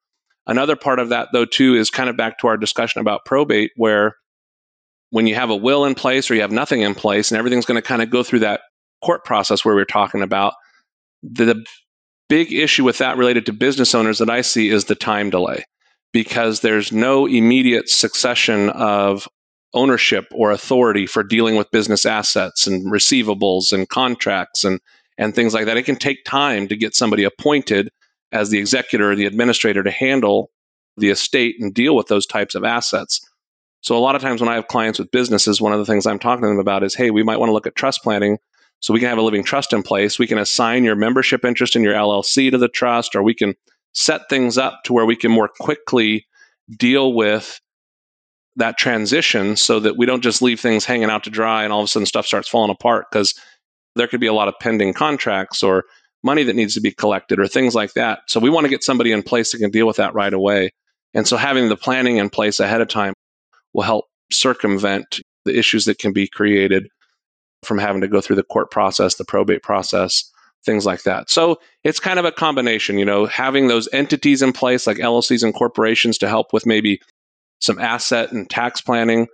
Another 0.47 0.75
part 0.75 0.99
of 0.99 1.09
that 1.09 1.29
though 1.33 1.45
too 1.45 1.75
is 1.75 1.89
kind 1.89 2.09
of 2.09 2.17
back 2.17 2.39
to 2.39 2.47
our 2.47 2.57
discussion 2.57 3.01
about 3.01 3.25
probate 3.25 3.71
where 3.75 4.15
when 5.11 5.27
you 5.27 5.35
have 5.35 5.49
a 5.49 5.55
will 5.55 5.85
in 5.85 5.93
place 5.93 6.31
or 6.31 6.35
you 6.35 6.41
have 6.41 6.51
nothing 6.51 6.81
in 6.81 6.95
place 6.95 7.31
and 7.31 7.37
everything's 7.37 7.65
going 7.65 7.81
to 7.81 7.87
kind 7.87 8.01
of 8.01 8.09
go 8.09 8.23
through 8.23 8.39
that 8.39 8.61
court 9.03 9.23
process 9.23 9.63
where 9.63 9.75
we 9.75 9.81
we're 9.81 9.85
talking 9.85 10.21
about 10.21 10.53
the 11.21 11.63
big 12.29 12.53
issue 12.53 12.83
with 12.83 12.99
that 12.99 13.17
related 13.17 13.45
to 13.45 13.53
business 13.53 13.93
owners 13.93 14.19
that 14.19 14.29
I 14.29 14.41
see 14.41 14.69
is 14.69 14.85
the 14.85 14.95
time 14.95 15.29
delay 15.29 15.65
because 16.13 16.61
there's 16.61 16.91
no 16.91 17.25
immediate 17.25 17.89
succession 17.89 18.69
of 18.69 19.27
ownership 19.73 20.27
or 20.31 20.51
authority 20.51 21.05
for 21.05 21.23
dealing 21.23 21.55
with 21.55 21.71
business 21.71 22.05
assets 22.05 22.67
and 22.67 22.85
receivables 22.91 23.71
and 23.71 23.89
contracts 23.89 24.63
and 24.63 24.79
and 25.17 25.35
things 25.35 25.53
like 25.53 25.65
that. 25.65 25.77
It 25.77 25.83
can 25.83 25.97
take 25.97 26.25
time 26.25 26.67
to 26.67 26.75
get 26.75 26.95
somebody 26.95 27.23
appointed 27.23 27.89
as 28.31 28.49
the 28.49 28.57
executor 28.57 29.11
or 29.11 29.15
the 29.15 29.25
administrator 29.25 29.83
to 29.83 29.91
handle 29.91 30.49
the 30.97 31.09
estate 31.09 31.55
and 31.59 31.73
deal 31.73 31.95
with 31.95 32.07
those 32.07 32.25
types 32.25 32.55
of 32.55 32.63
assets. 32.63 33.21
So 33.81 33.97
a 33.97 33.99
lot 33.99 34.15
of 34.15 34.21
times 34.21 34.41
when 34.41 34.49
I 34.49 34.55
have 34.55 34.67
clients 34.67 34.99
with 34.99 35.11
businesses, 35.11 35.59
one 35.59 35.73
of 35.73 35.79
the 35.79 35.85
things 35.85 36.05
I'm 36.05 36.19
talking 36.19 36.43
to 36.43 36.47
them 36.47 36.59
about 36.59 36.83
is, 36.83 36.95
hey, 36.95 37.11
we 37.11 37.23
might 37.23 37.37
want 37.37 37.49
to 37.49 37.53
look 37.53 37.67
at 37.67 37.75
trust 37.75 38.03
planning 38.03 38.37
so 38.79 38.93
we 38.93 38.99
can 38.99 39.09
have 39.09 39.17
a 39.17 39.23
living 39.23 39.43
trust 39.43 39.73
in 39.73 39.83
place. 39.83 40.17
We 40.17 40.27
can 40.27 40.37
assign 40.37 40.83
your 40.83 40.95
membership 40.95 41.45
interest 41.45 41.75
in 41.75 41.83
your 41.83 41.93
LLC 41.93 42.51
to 42.51 42.57
the 42.57 42.67
trust, 42.67 43.15
or 43.15 43.23
we 43.23 43.33
can 43.33 43.55
set 43.93 44.29
things 44.29 44.57
up 44.57 44.83
to 44.85 44.93
where 44.93 45.05
we 45.05 45.15
can 45.15 45.31
more 45.31 45.49
quickly 45.59 46.25
deal 46.77 47.13
with 47.13 47.59
that 48.57 48.77
transition 48.77 49.55
so 49.55 49.79
that 49.79 49.97
we 49.97 50.05
don't 50.05 50.23
just 50.23 50.41
leave 50.41 50.59
things 50.59 50.85
hanging 50.85 51.09
out 51.09 51.23
to 51.23 51.29
dry 51.29 51.63
and 51.63 51.71
all 51.71 51.79
of 51.79 51.85
a 51.85 51.87
sudden 51.87 52.05
stuff 52.05 52.25
starts 52.25 52.49
falling 52.49 52.71
apart 52.71 53.05
because 53.11 53.33
there 53.95 54.07
could 54.07 54.19
be 54.19 54.27
a 54.27 54.33
lot 54.33 54.47
of 54.47 54.55
pending 54.59 54.93
contracts 54.93 55.63
or 55.63 55.85
money 56.23 56.43
that 56.43 56.55
needs 56.55 56.73
to 56.73 56.81
be 56.81 56.91
collected 56.91 57.39
or 57.39 57.47
things 57.47 57.73
like 57.73 57.93
that. 57.93 58.19
So 58.27 58.39
we 58.39 58.49
want 58.49 58.65
to 58.65 58.69
get 58.69 58.83
somebody 58.83 59.11
in 59.11 59.23
place 59.23 59.51
that 59.51 59.59
can 59.59 59.71
deal 59.71 59.87
with 59.87 59.97
that 59.97 60.13
right 60.13 60.33
away. 60.33 60.71
And 61.13 61.27
so 61.27 61.37
having 61.37 61.69
the 61.69 61.77
planning 61.77 62.17
in 62.17 62.29
place 62.29 62.59
ahead 62.59 62.81
of 62.81 62.87
time 62.87 63.13
will 63.73 63.83
help 63.83 64.05
circumvent 64.31 65.21
the 65.45 65.57
issues 65.57 65.85
that 65.85 65.97
can 65.97 66.13
be 66.13 66.27
created 66.27 66.87
from 67.63 67.77
having 67.77 68.01
to 68.01 68.07
go 68.07 68.21
through 68.21 68.35
the 68.35 68.43
court 68.43 68.71
process, 68.71 69.15
the 69.15 69.25
probate 69.25 69.63
process, 69.63 70.29
things 70.65 70.85
like 70.85 71.03
that. 71.03 71.29
So 71.29 71.59
it's 71.83 71.99
kind 71.99 72.19
of 72.19 72.25
a 72.25 72.31
combination, 72.31 72.97
you 72.97 73.05
know, 73.05 73.25
having 73.25 73.67
those 73.67 73.89
entities 73.93 74.41
in 74.41 74.53
place 74.53 74.85
like 74.87 74.97
LLCs 74.97 75.43
and 75.43 75.53
corporations 75.53 76.17
to 76.19 76.29
help 76.29 76.53
with 76.53 76.65
maybe 76.65 77.01
some 77.61 77.79
asset 77.79 78.31
and 78.31 78.49
tax 78.49 78.81
planning, 78.81 79.27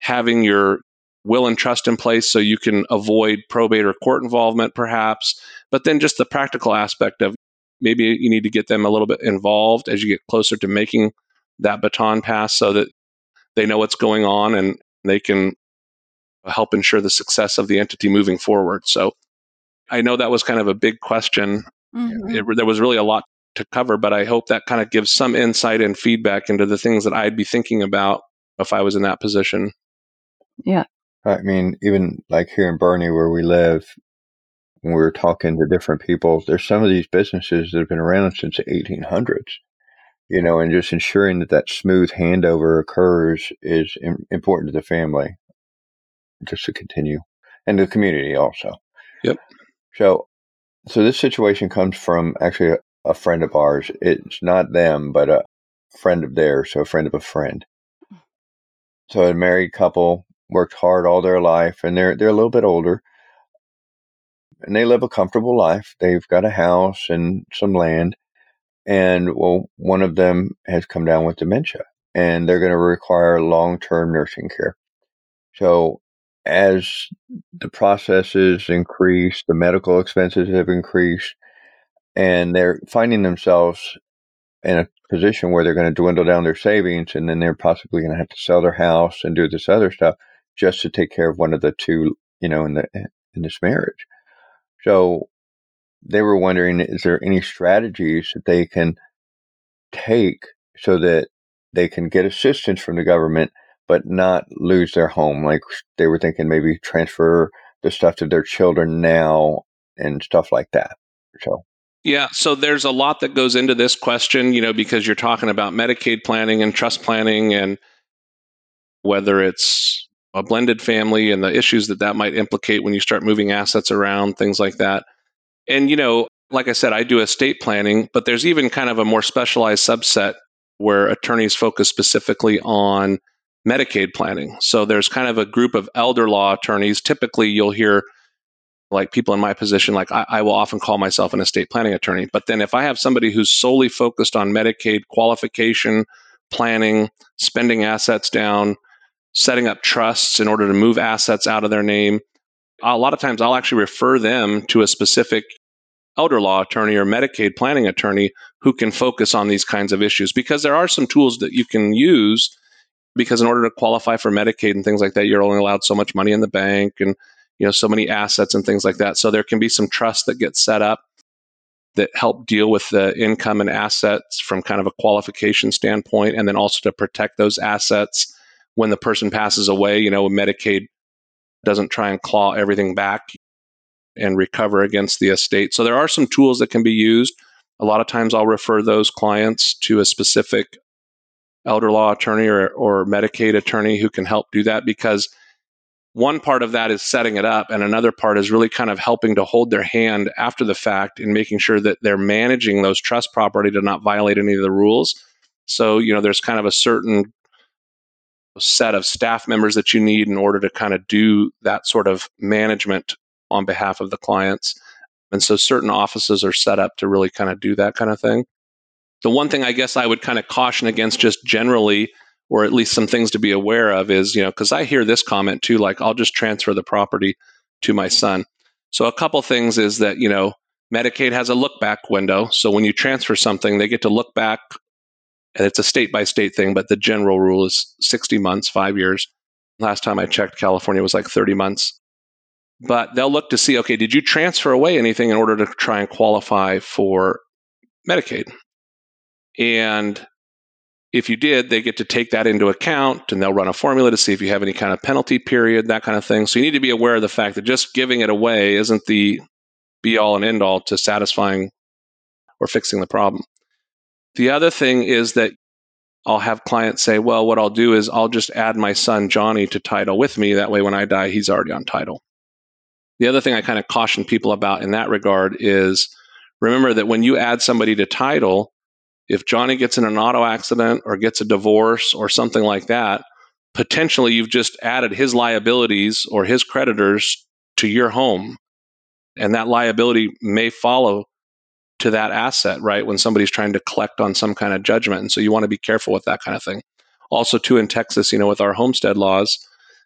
having 0.00 0.42
your 0.42 0.80
will 1.24 1.46
and 1.46 1.56
trust 1.56 1.86
in 1.86 1.96
place 1.96 2.30
so 2.30 2.38
you 2.38 2.58
can 2.58 2.84
avoid 2.90 3.40
probate 3.48 3.84
or 3.84 3.94
court 3.94 4.24
involvement 4.24 4.74
perhaps, 4.74 5.40
but 5.70 5.84
then 5.84 6.00
just 6.00 6.18
the 6.18 6.24
practical 6.24 6.74
aspect 6.74 7.22
of 7.22 7.36
maybe 7.80 8.04
you 8.04 8.28
need 8.28 8.42
to 8.42 8.50
get 8.50 8.66
them 8.66 8.84
a 8.84 8.88
little 8.90 9.06
bit 9.06 9.22
involved 9.22 9.88
as 9.88 10.02
you 10.02 10.08
get 10.08 10.20
closer 10.28 10.56
to 10.56 10.66
making 10.66 11.12
that 11.60 11.80
baton 11.80 12.22
pass 12.22 12.54
so 12.54 12.72
that 12.72 12.88
they 13.54 13.66
know 13.66 13.78
what's 13.78 13.94
going 13.94 14.24
on 14.24 14.54
and 14.54 14.78
they 15.04 15.20
can 15.20 15.52
help 16.44 16.74
ensure 16.74 17.00
the 17.00 17.10
success 17.10 17.58
of 17.58 17.68
the 17.68 17.78
entity 17.78 18.08
moving 18.08 18.38
forward. 18.38 18.82
So 18.84 19.12
I 19.90 20.02
know 20.02 20.16
that 20.16 20.30
was 20.30 20.42
kind 20.42 20.58
of 20.58 20.66
a 20.68 20.74
big 20.74 20.98
question. 21.00 21.64
Mm-hmm. 21.94 22.34
It, 22.34 22.56
there 22.56 22.66
was 22.66 22.80
really 22.80 22.96
a 22.96 23.02
lot 23.02 23.24
to 23.54 23.64
cover, 23.72 23.96
but 23.96 24.12
I 24.12 24.24
hope 24.24 24.46
that 24.46 24.64
kind 24.66 24.80
of 24.80 24.90
gives 24.90 25.12
some 25.12 25.34
insight 25.34 25.80
and 25.80 25.96
feedback 25.96 26.48
into 26.48 26.66
the 26.66 26.78
things 26.78 27.04
that 27.04 27.12
I'd 27.12 27.36
be 27.36 27.44
thinking 27.44 27.82
about 27.82 28.22
if 28.58 28.72
I 28.72 28.82
was 28.82 28.94
in 28.94 29.02
that 29.02 29.20
position. 29.20 29.72
Yeah. 30.64 30.84
I 31.24 31.38
mean, 31.42 31.76
even 31.82 32.22
like 32.28 32.48
here 32.48 32.68
in 32.68 32.78
Boerne 32.78 33.14
where 33.14 33.30
we 33.30 33.42
live, 33.42 33.86
when 34.80 34.94
we 34.94 35.00
were 35.00 35.12
talking 35.12 35.56
to 35.56 35.66
different 35.66 36.02
people, 36.02 36.42
there's 36.46 36.64
some 36.64 36.82
of 36.82 36.90
these 36.90 37.06
businesses 37.06 37.70
that 37.70 37.78
have 37.78 37.88
been 37.88 37.98
around 37.98 38.32
since 38.32 38.56
the 38.56 38.64
1800s, 38.64 39.58
you 40.28 40.42
know, 40.42 40.58
and 40.58 40.72
just 40.72 40.92
ensuring 40.92 41.38
that 41.38 41.50
that 41.50 41.68
smooth 41.68 42.10
handover 42.12 42.80
occurs 42.80 43.52
is 43.62 43.96
important 44.30 44.72
to 44.72 44.78
the 44.78 44.82
family 44.82 45.36
just 46.44 46.64
to 46.64 46.72
continue 46.72 47.20
and 47.66 47.78
the 47.78 47.86
community 47.86 48.34
also. 48.34 48.72
Yep. 49.22 49.36
So, 49.94 50.26
so 50.88 51.04
this 51.04 51.18
situation 51.18 51.68
comes 51.68 51.96
from 51.96 52.34
actually 52.40 52.76
a, 53.04 53.14
friend 53.14 53.42
of 53.42 53.54
ours. 53.54 53.90
It's 54.00 54.42
not 54.42 54.72
them, 54.72 55.12
but 55.12 55.28
a 55.28 55.44
friend 55.98 56.24
of 56.24 56.34
theirs, 56.34 56.72
so 56.72 56.80
a 56.80 56.84
friend 56.84 57.06
of 57.06 57.14
a 57.14 57.20
friend. 57.20 57.64
So 59.10 59.24
a 59.24 59.34
married 59.34 59.72
couple 59.72 60.26
worked 60.48 60.74
hard 60.74 61.06
all 61.06 61.22
their 61.22 61.40
life, 61.40 61.80
and 61.84 61.96
they're 61.96 62.16
they're 62.16 62.28
a 62.28 62.32
little 62.32 62.50
bit 62.50 62.64
older, 62.64 63.02
and 64.62 64.74
they 64.74 64.84
live 64.84 65.02
a 65.02 65.08
comfortable 65.08 65.56
life. 65.56 65.94
They've 66.00 66.26
got 66.28 66.44
a 66.44 66.50
house 66.50 67.06
and 67.08 67.44
some 67.52 67.74
land, 67.74 68.16
and 68.86 69.34
well, 69.34 69.68
one 69.76 70.02
of 70.02 70.16
them 70.16 70.52
has 70.66 70.86
come 70.86 71.04
down 71.04 71.24
with 71.24 71.36
dementia, 71.36 71.82
and 72.14 72.48
they're 72.48 72.60
going 72.60 72.72
to 72.72 72.78
require 72.78 73.40
long 73.42 73.78
term 73.78 74.12
nursing 74.12 74.48
care. 74.56 74.76
So 75.54 76.00
as 76.44 77.08
the 77.52 77.68
processes 77.68 78.68
increase, 78.68 79.44
the 79.46 79.54
medical 79.54 80.00
expenses 80.00 80.48
have 80.48 80.68
increased, 80.68 81.34
and 82.14 82.54
they're 82.54 82.80
finding 82.88 83.22
themselves 83.22 83.98
in 84.62 84.78
a 84.78 84.88
position 85.10 85.50
where 85.50 85.64
they're 85.64 85.74
going 85.74 85.86
to 85.86 85.92
dwindle 85.92 86.24
down 86.24 86.44
their 86.44 86.54
savings, 86.54 87.14
and 87.14 87.28
then 87.28 87.40
they're 87.40 87.54
possibly 87.54 88.00
going 88.00 88.12
to 88.12 88.18
have 88.18 88.28
to 88.28 88.36
sell 88.36 88.62
their 88.62 88.72
house 88.72 89.20
and 89.24 89.34
do 89.34 89.48
this 89.48 89.68
other 89.68 89.90
stuff 89.90 90.16
just 90.56 90.80
to 90.82 90.90
take 90.90 91.10
care 91.10 91.30
of 91.30 91.38
one 91.38 91.54
of 91.54 91.60
the 91.60 91.72
two, 91.72 92.16
you 92.40 92.48
know, 92.48 92.64
in 92.64 92.74
the 92.74 92.84
in 93.34 93.42
this 93.42 93.58
marriage. 93.62 94.06
So 94.84 95.28
they 96.04 96.22
were 96.22 96.36
wondering, 96.36 96.80
is 96.80 97.02
there 97.02 97.22
any 97.24 97.40
strategies 97.40 98.32
that 98.34 98.44
they 98.44 98.66
can 98.66 98.96
take 99.92 100.46
so 100.76 100.98
that 100.98 101.28
they 101.72 101.88
can 101.88 102.08
get 102.08 102.24
assistance 102.24 102.80
from 102.80 102.96
the 102.96 103.04
government 103.04 103.52
but 103.88 104.06
not 104.06 104.46
lose 104.52 104.92
their 104.92 105.08
home. 105.08 105.44
Like 105.44 105.60
they 105.98 106.06
were 106.06 106.18
thinking 106.18 106.48
maybe 106.48 106.78
transfer 106.78 107.50
the 107.82 107.90
stuff 107.90 108.16
to 108.16 108.26
their 108.26 108.42
children 108.42 109.00
now 109.00 109.62
and 109.98 110.22
stuff 110.22 110.52
like 110.52 110.68
that. 110.72 110.96
So 111.40 111.64
yeah, 112.04 112.28
so 112.32 112.54
there's 112.54 112.84
a 112.84 112.90
lot 112.90 113.20
that 113.20 113.34
goes 113.34 113.54
into 113.54 113.74
this 113.74 113.94
question, 113.94 114.52
you 114.52 114.60
know, 114.60 114.72
because 114.72 115.06
you're 115.06 115.14
talking 115.14 115.48
about 115.48 115.72
Medicaid 115.72 116.24
planning 116.24 116.62
and 116.62 116.74
trust 116.74 117.02
planning 117.02 117.54
and 117.54 117.78
whether 119.02 119.40
it's 119.40 120.08
a 120.34 120.42
blended 120.42 120.80
family 120.80 121.30
and 121.30 121.44
the 121.44 121.54
issues 121.54 121.88
that 121.88 122.00
that 122.00 122.16
might 122.16 122.34
implicate 122.34 122.82
when 122.82 122.94
you 122.94 123.00
start 123.00 123.22
moving 123.22 123.52
assets 123.52 123.90
around, 123.90 124.36
things 124.36 124.58
like 124.58 124.78
that. 124.78 125.04
And, 125.68 125.90
you 125.90 125.96
know, 125.96 126.26
like 126.50 126.68
I 126.68 126.72
said, 126.72 126.92
I 126.92 127.02
do 127.02 127.20
estate 127.20 127.60
planning, 127.60 128.08
but 128.12 128.24
there's 128.24 128.46
even 128.46 128.68
kind 128.68 128.90
of 128.90 128.98
a 128.98 129.04
more 129.04 129.22
specialized 129.22 129.86
subset 129.86 130.34
where 130.78 131.06
attorneys 131.06 131.54
focus 131.54 131.88
specifically 131.88 132.58
on 132.60 133.18
Medicaid 133.66 134.12
planning. 134.14 134.56
So 134.60 134.84
there's 134.84 135.08
kind 135.08 135.28
of 135.28 135.38
a 135.38 135.46
group 135.46 135.74
of 135.74 135.88
elder 135.94 136.28
law 136.28 136.54
attorneys. 136.54 137.00
Typically, 137.00 137.48
you'll 137.48 137.70
hear 137.70 138.02
like 138.92 139.12
people 139.12 139.34
in 139.34 139.40
my 139.40 139.54
position, 139.54 139.94
like 139.94 140.12
I, 140.12 140.24
I, 140.28 140.42
will 140.42 140.52
often 140.52 140.78
call 140.78 140.98
myself 140.98 141.32
an 141.32 141.40
estate 141.40 141.70
planning 141.70 141.94
attorney. 141.94 142.28
But 142.32 142.46
then 142.46 142.60
if 142.60 142.74
I 142.74 142.82
have 142.82 142.98
somebody 142.98 143.32
who's 143.32 143.50
solely 143.50 143.88
focused 143.88 144.36
on 144.36 144.52
Medicaid 144.52 145.06
qualification, 145.08 146.04
planning, 146.50 147.10
spending 147.36 147.84
assets 147.84 148.30
down, 148.30 148.76
setting 149.32 149.66
up 149.66 149.82
trusts 149.82 150.40
in 150.40 150.48
order 150.48 150.66
to 150.66 150.74
move 150.74 150.98
assets 150.98 151.46
out 151.46 151.64
of 151.64 151.70
their 151.70 151.82
name, 151.82 152.20
a 152.82 152.98
lot 152.98 153.14
of 153.14 153.20
times 153.20 153.40
I'll 153.40 153.54
actually 153.54 153.80
refer 153.80 154.18
them 154.18 154.62
to 154.68 154.82
a 154.82 154.86
specific 154.86 155.44
elder 156.18 156.40
law 156.40 156.60
attorney 156.60 156.96
or 156.96 157.06
Medicaid 157.06 157.56
planning 157.56 157.86
attorney 157.86 158.32
who 158.60 158.72
can 158.72 158.90
focus 158.90 159.34
on 159.34 159.48
these 159.48 159.64
kinds 159.64 159.92
of 159.92 160.02
issues 160.02 160.32
because 160.32 160.62
there 160.62 160.74
are 160.74 160.88
some 160.88 161.06
tools 161.06 161.38
that 161.38 161.52
you 161.52 161.64
can 161.64 161.94
use 161.94 162.56
because 163.14 163.40
in 163.40 163.46
order 163.46 163.62
to 163.62 163.70
qualify 163.70 164.16
for 164.16 164.30
Medicaid 164.30 164.72
and 164.72 164.84
things 164.84 165.00
like 165.00 165.14
that, 165.14 165.26
you're 165.26 165.42
only 165.42 165.58
allowed 165.58 165.84
so 165.84 165.94
much 165.94 166.14
money 166.14 166.32
in 166.32 166.40
the 166.40 166.48
bank 166.48 166.94
and 167.00 167.14
you 167.62 167.68
know 167.68 167.70
so 167.70 167.88
many 167.88 168.08
assets 168.08 168.56
and 168.56 168.66
things 168.66 168.84
like 168.84 168.96
that. 168.96 169.16
So 169.16 169.30
there 169.30 169.44
can 169.44 169.60
be 169.60 169.68
some 169.68 169.88
trust 169.88 170.26
that 170.26 170.40
gets 170.40 170.60
set 170.60 170.82
up 170.82 171.04
that 171.94 172.10
help 172.12 172.44
deal 172.44 172.68
with 172.72 172.88
the 172.88 173.16
income 173.16 173.60
and 173.60 173.70
assets 173.70 174.40
from 174.40 174.62
kind 174.62 174.80
of 174.80 174.88
a 174.88 174.92
qualification 175.00 175.70
standpoint, 175.70 176.34
and 176.36 176.48
then 176.48 176.56
also 176.56 176.80
to 176.82 176.92
protect 176.92 177.38
those 177.38 177.58
assets 177.58 178.36
when 178.74 178.90
the 178.90 178.96
person 178.96 179.30
passes 179.30 179.68
away. 179.68 180.00
You 180.00 180.10
know, 180.10 180.28
Medicaid 180.28 180.86
doesn't 181.64 181.92
try 181.92 182.10
and 182.10 182.20
claw 182.20 182.50
everything 182.50 182.96
back 182.96 183.30
and 184.16 184.36
recover 184.36 184.82
against 184.82 185.20
the 185.20 185.28
estate. 185.28 185.72
So 185.72 185.84
there 185.84 185.96
are 185.96 186.08
some 186.08 186.26
tools 186.26 186.58
that 186.58 186.70
can 186.70 186.82
be 186.82 186.90
used. 186.90 187.32
A 187.78 187.84
lot 187.84 188.00
of 188.00 188.08
times 188.08 188.34
I'll 188.34 188.44
refer 188.44 188.82
those 188.82 189.08
clients 189.08 189.74
to 189.74 190.00
a 190.00 190.04
specific 190.04 190.78
elder 191.64 191.92
law 191.92 192.10
attorney 192.10 192.48
or, 192.48 192.70
or 192.70 193.04
Medicaid 193.04 193.56
attorney 193.56 194.00
who 194.00 194.10
can 194.10 194.24
help 194.24 194.46
do 194.50 194.64
that 194.64 194.84
because 194.84 195.28
one 196.14 196.40
part 196.40 196.62
of 196.62 196.72
that 196.72 196.90
is 196.90 197.02
setting 197.02 197.36
it 197.36 197.44
up, 197.44 197.68
and 197.70 197.82
another 197.82 198.12
part 198.12 198.38
is 198.38 198.50
really 198.50 198.68
kind 198.68 198.90
of 198.90 198.98
helping 198.98 199.34
to 199.34 199.44
hold 199.44 199.70
their 199.70 199.82
hand 199.82 200.30
after 200.36 200.64
the 200.64 200.74
fact 200.74 201.18
and 201.18 201.32
making 201.32 201.58
sure 201.58 201.80
that 201.80 201.98
they're 202.02 202.18
managing 202.18 202.82
those 202.82 203.00
trust 203.00 203.32
property 203.32 203.70
to 203.70 203.80
not 203.80 204.02
violate 204.02 204.36
any 204.38 204.52
of 204.54 204.62
the 204.62 204.70
rules. 204.70 205.14
So, 205.66 205.98
you 205.98 206.12
know, 206.12 206.20
there's 206.20 206.40
kind 206.40 206.58
of 206.58 206.66
a 206.66 206.72
certain 206.72 207.32
set 208.58 208.94
of 208.94 209.06
staff 209.06 209.48
members 209.48 209.74
that 209.74 209.94
you 209.94 210.00
need 210.00 210.28
in 210.28 210.36
order 210.36 210.60
to 210.60 210.68
kind 210.68 210.92
of 210.92 211.06
do 211.08 211.50
that 211.62 211.86
sort 211.86 212.06
of 212.06 212.28
management 212.38 213.14
on 213.50 213.64
behalf 213.64 214.00
of 214.00 214.10
the 214.10 214.18
clients. 214.18 214.78
And 215.30 215.42
so 215.42 215.56
certain 215.56 215.88
offices 215.88 216.44
are 216.44 216.52
set 216.52 216.78
up 216.78 216.96
to 216.98 217.08
really 217.08 217.30
kind 217.30 217.48
of 217.48 217.60
do 217.60 217.74
that 217.76 217.94
kind 217.94 218.10
of 218.10 218.20
thing. 218.20 218.44
The 219.22 219.30
one 219.30 219.48
thing 219.48 219.64
I 219.64 219.72
guess 219.72 219.96
I 219.96 220.06
would 220.06 220.20
kind 220.20 220.38
of 220.38 220.48
caution 220.48 220.86
against 220.88 221.20
just 221.20 221.42
generally, 221.44 222.12
or 222.48 222.64
at 222.64 222.72
least 222.72 222.92
some 222.92 223.06
things 223.06 223.30
to 223.30 223.38
be 223.38 223.50
aware 223.50 223.90
of, 223.90 224.10
is, 224.10 224.34
you 224.34 224.42
know, 224.42 224.50
because 224.50 224.72
I 224.72 224.84
hear 224.84 225.04
this 225.04 225.22
comment 225.22 225.62
too, 225.62 225.78
like, 225.78 226.00
I'll 226.00 226.14
just 226.14 226.34
transfer 226.34 226.74
the 226.74 226.82
property 226.82 227.36
to 227.82 227.94
my 227.94 228.08
son. 228.08 228.44
So 228.90 229.06
a 229.06 229.12
couple 229.12 229.40
things 229.42 229.78
is 229.78 229.98
that, 229.98 230.18
you 230.18 230.28
know, 230.28 230.52
Medicaid 230.94 231.32
has 231.32 231.48
a 231.48 231.54
look 231.54 231.80
back 231.80 232.10
window. 232.10 232.48
So 232.50 232.70
when 232.70 232.84
you 232.84 232.92
transfer 232.92 233.34
something, 233.34 233.78
they 233.78 233.88
get 233.88 234.02
to 234.02 234.10
look 234.10 234.34
back, 234.34 234.60
and 235.54 235.66
it's 235.66 235.78
a 235.78 235.84
state 235.84 236.12
by 236.12 236.24
state 236.24 236.54
thing, 236.54 236.74
but 236.74 236.88
the 236.88 236.96
general 236.96 237.40
rule 237.40 237.64
is 237.64 237.94
60 238.00 238.38
months, 238.38 238.68
five 238.68 238.98
years. 238.98 239.26
Last 239.78 240.04
time 240.04 240.18
I 240.18 240.26
checked, 240.26 240.58
California 240.58 241.02
was 241.02 241.14
like 241.14 241.26
30 241.26 241.54
months 241.54 241.98
but 242.82 243.14
they'll 243.14 243.30
look 243.30 243.50
to 243.50 243.58
see 243.58 243.78
okay, 243.78 243.96
did 243.96 244.12
you 244.12 244.20
transfer 244.20 244.72
away 244.72 244.98
anything 244.98 245.30
in 245.30 245.36
order 245.36 245.56
to 245.56 245.66
try 245.66 246.00
and 246.00 246.08
qualify 246.08 246.80
for 246.80 247.40
Medicaid? 248.08 248.52
And 249.58 250.24
if 251.12 251.28
you 251.28 251.36
did, 251.36 251.68
they 251.68 251.82
get 251.82 251.98
to 251.98 252.04
take 252.04 252.30
that 252.30 252.46
into 252.46 252.68
account 252.68 253.32
and 253.32 253.42
they'll 253.42 253.52
run 253.52 253.68
a 253.68 253.72
formula 253.72 254.10
to 254.10 254.16
see 254.16 254.32
if 254.32 254.40
you 254.40 254.48
have 254.48 254.62
any 254.62 254.72
kind 254.72 254.92
of 254.92 255.02
penalty 255.02 255.38
period, 255.38 255.88
that 255.88 256.02
kind 256.02 256.16
of 256.16 256.24
thing. 256.24 256.46
So 256.46 256.58
you 256.58 256.64
need 256.64 256.72
to 256.72 256.80
be 256.80 256.90
aware 256.90 257.16
of 257.16 257.22
the 257.22 257.28
fact 257.28 257.54
that 257.56 257.62
just 257.62 257.92
giving 257.92 258.20
it 258.20 258.30
away 258.30 258.76
isn't 258.76 259.02
the 259.06 259.40
be 260.02 260.16
all 260.18 260.36
and 260.36 260.44
end 260.44 260.62
all 260.62 260.80
to 260.80 260.96
satisfying 260.96 261.70
or 262.60 262.66
fixing 262.66 263.00
the 263.00 263.06
problem. 263.06 263.42
The 264.36 264.50
other 264.50 264.70
thing 264.70 265.02
is 265.02 265.34
that 265.34 265.52
I'll 266.24 266.38
have 266.38 266.64
clients 266.64 267.02
say, 267.02 267.18
well, 267.18 267.46
what 267.46 267.58
I'll 267.58 267.70
do 267.70 267.94
is 267.94 268.08
I'll 268.08 268.28
just 268.28 268.50
add 268.50 268.76
my 268.76 268.94
son 268.94 269.28
Johnny 269.28 269.66
to 269.66 269.80
title 269.80 270.16
with 270.16 270.38
me. 270.38 270.54
That 270.54 270.70
way, 270.70 270.80
when 270.80 270.94
I 270.94 271.04
die, 271.04 271.28
he's 271.28 271.50
already 271.50 271.72
on 271.72 271.84
title. 271.84 272.22
The 273.18 273.28
other 273.28 273.40
thing 273.40 273.54
I 273.54 273.60
kind 273.60 273.78
of 273.78 273.88
caution 273.88 274.24
people 274.24 274.52
about 274.52 274.82
in 274.82 274.92
that 274.92 275.10
regard 275.10 275.56
is 275.60 276.08
remember 276.60 276.94
that 276.94 277.08
when 277.08 277.22
you 277.22 277.36
add 277.36 277.60
somebody 277.60 277.94
to 277.96 278.06
title, 278.06 278.72
if 279.28 279.46
Johnny 279.46 279.76
gets 279.76 279.98
in 279.98 280.04
an 280.04 280.18
auto 280.18 280.44
accident 280.44 281.02
or 281.04 281.16
gets 281.16 281.40
a 281.40 281.44
divorce 281.44 282.14
or 282.14 282.28
something 282.28 282.62
like 282.62 282.86
that, 282.86 283.24
potentially 283.74 284.34
you've 284.34 284.50
just 284.50 284.76
added 284.82 285.12
his 285.12 285.34
liabilities 285.34 286.26
or 286.30 286.44
his 286.44 286.64
creditors 286.64 287.44
to 287.78 287.88
your 287.88 288.10
home. 288.10 288.56
And 289.38 289.54
that 289.54 289.68
liability 289.68 290.30
may 290.42 290.70
follow 290.70 291.24
to 292.00 292.10
that 292.10 292.32
asset, 292.32 292.80
right? 292.82 293.06
When 293.06 293.16
somebody's 293.16 293.50
trying 293.50 293.72
to 293.72 293.80
collect 293.80 294.20
on 294.20 294.34
some 294.34 294.54
kind 294.54 294.74
of 294.74 294.82
judgment. 294.82 295.20
And 295.20 295.32
so 295.32 295.40
you 295.40 295.52
want 295.52 295.62
to 295.62 295.68
be 295.68 295.78
careful 295.78 296.12
with 296.12 296.24
that 296.24 296.40
kind 296.44 296.56
of 296.56 296.62
thing. 296.62 296.82
Also, 297.30 297.56
too, 297.58 297.78
in 297.78 297.88
Texas, 297.88 298.32
you 298.32 298.38
know, 298.38 298.48
with 298.48 298.60
our 298.60 298.74
homestead 298.74 299.16
laws, 299.16 299.58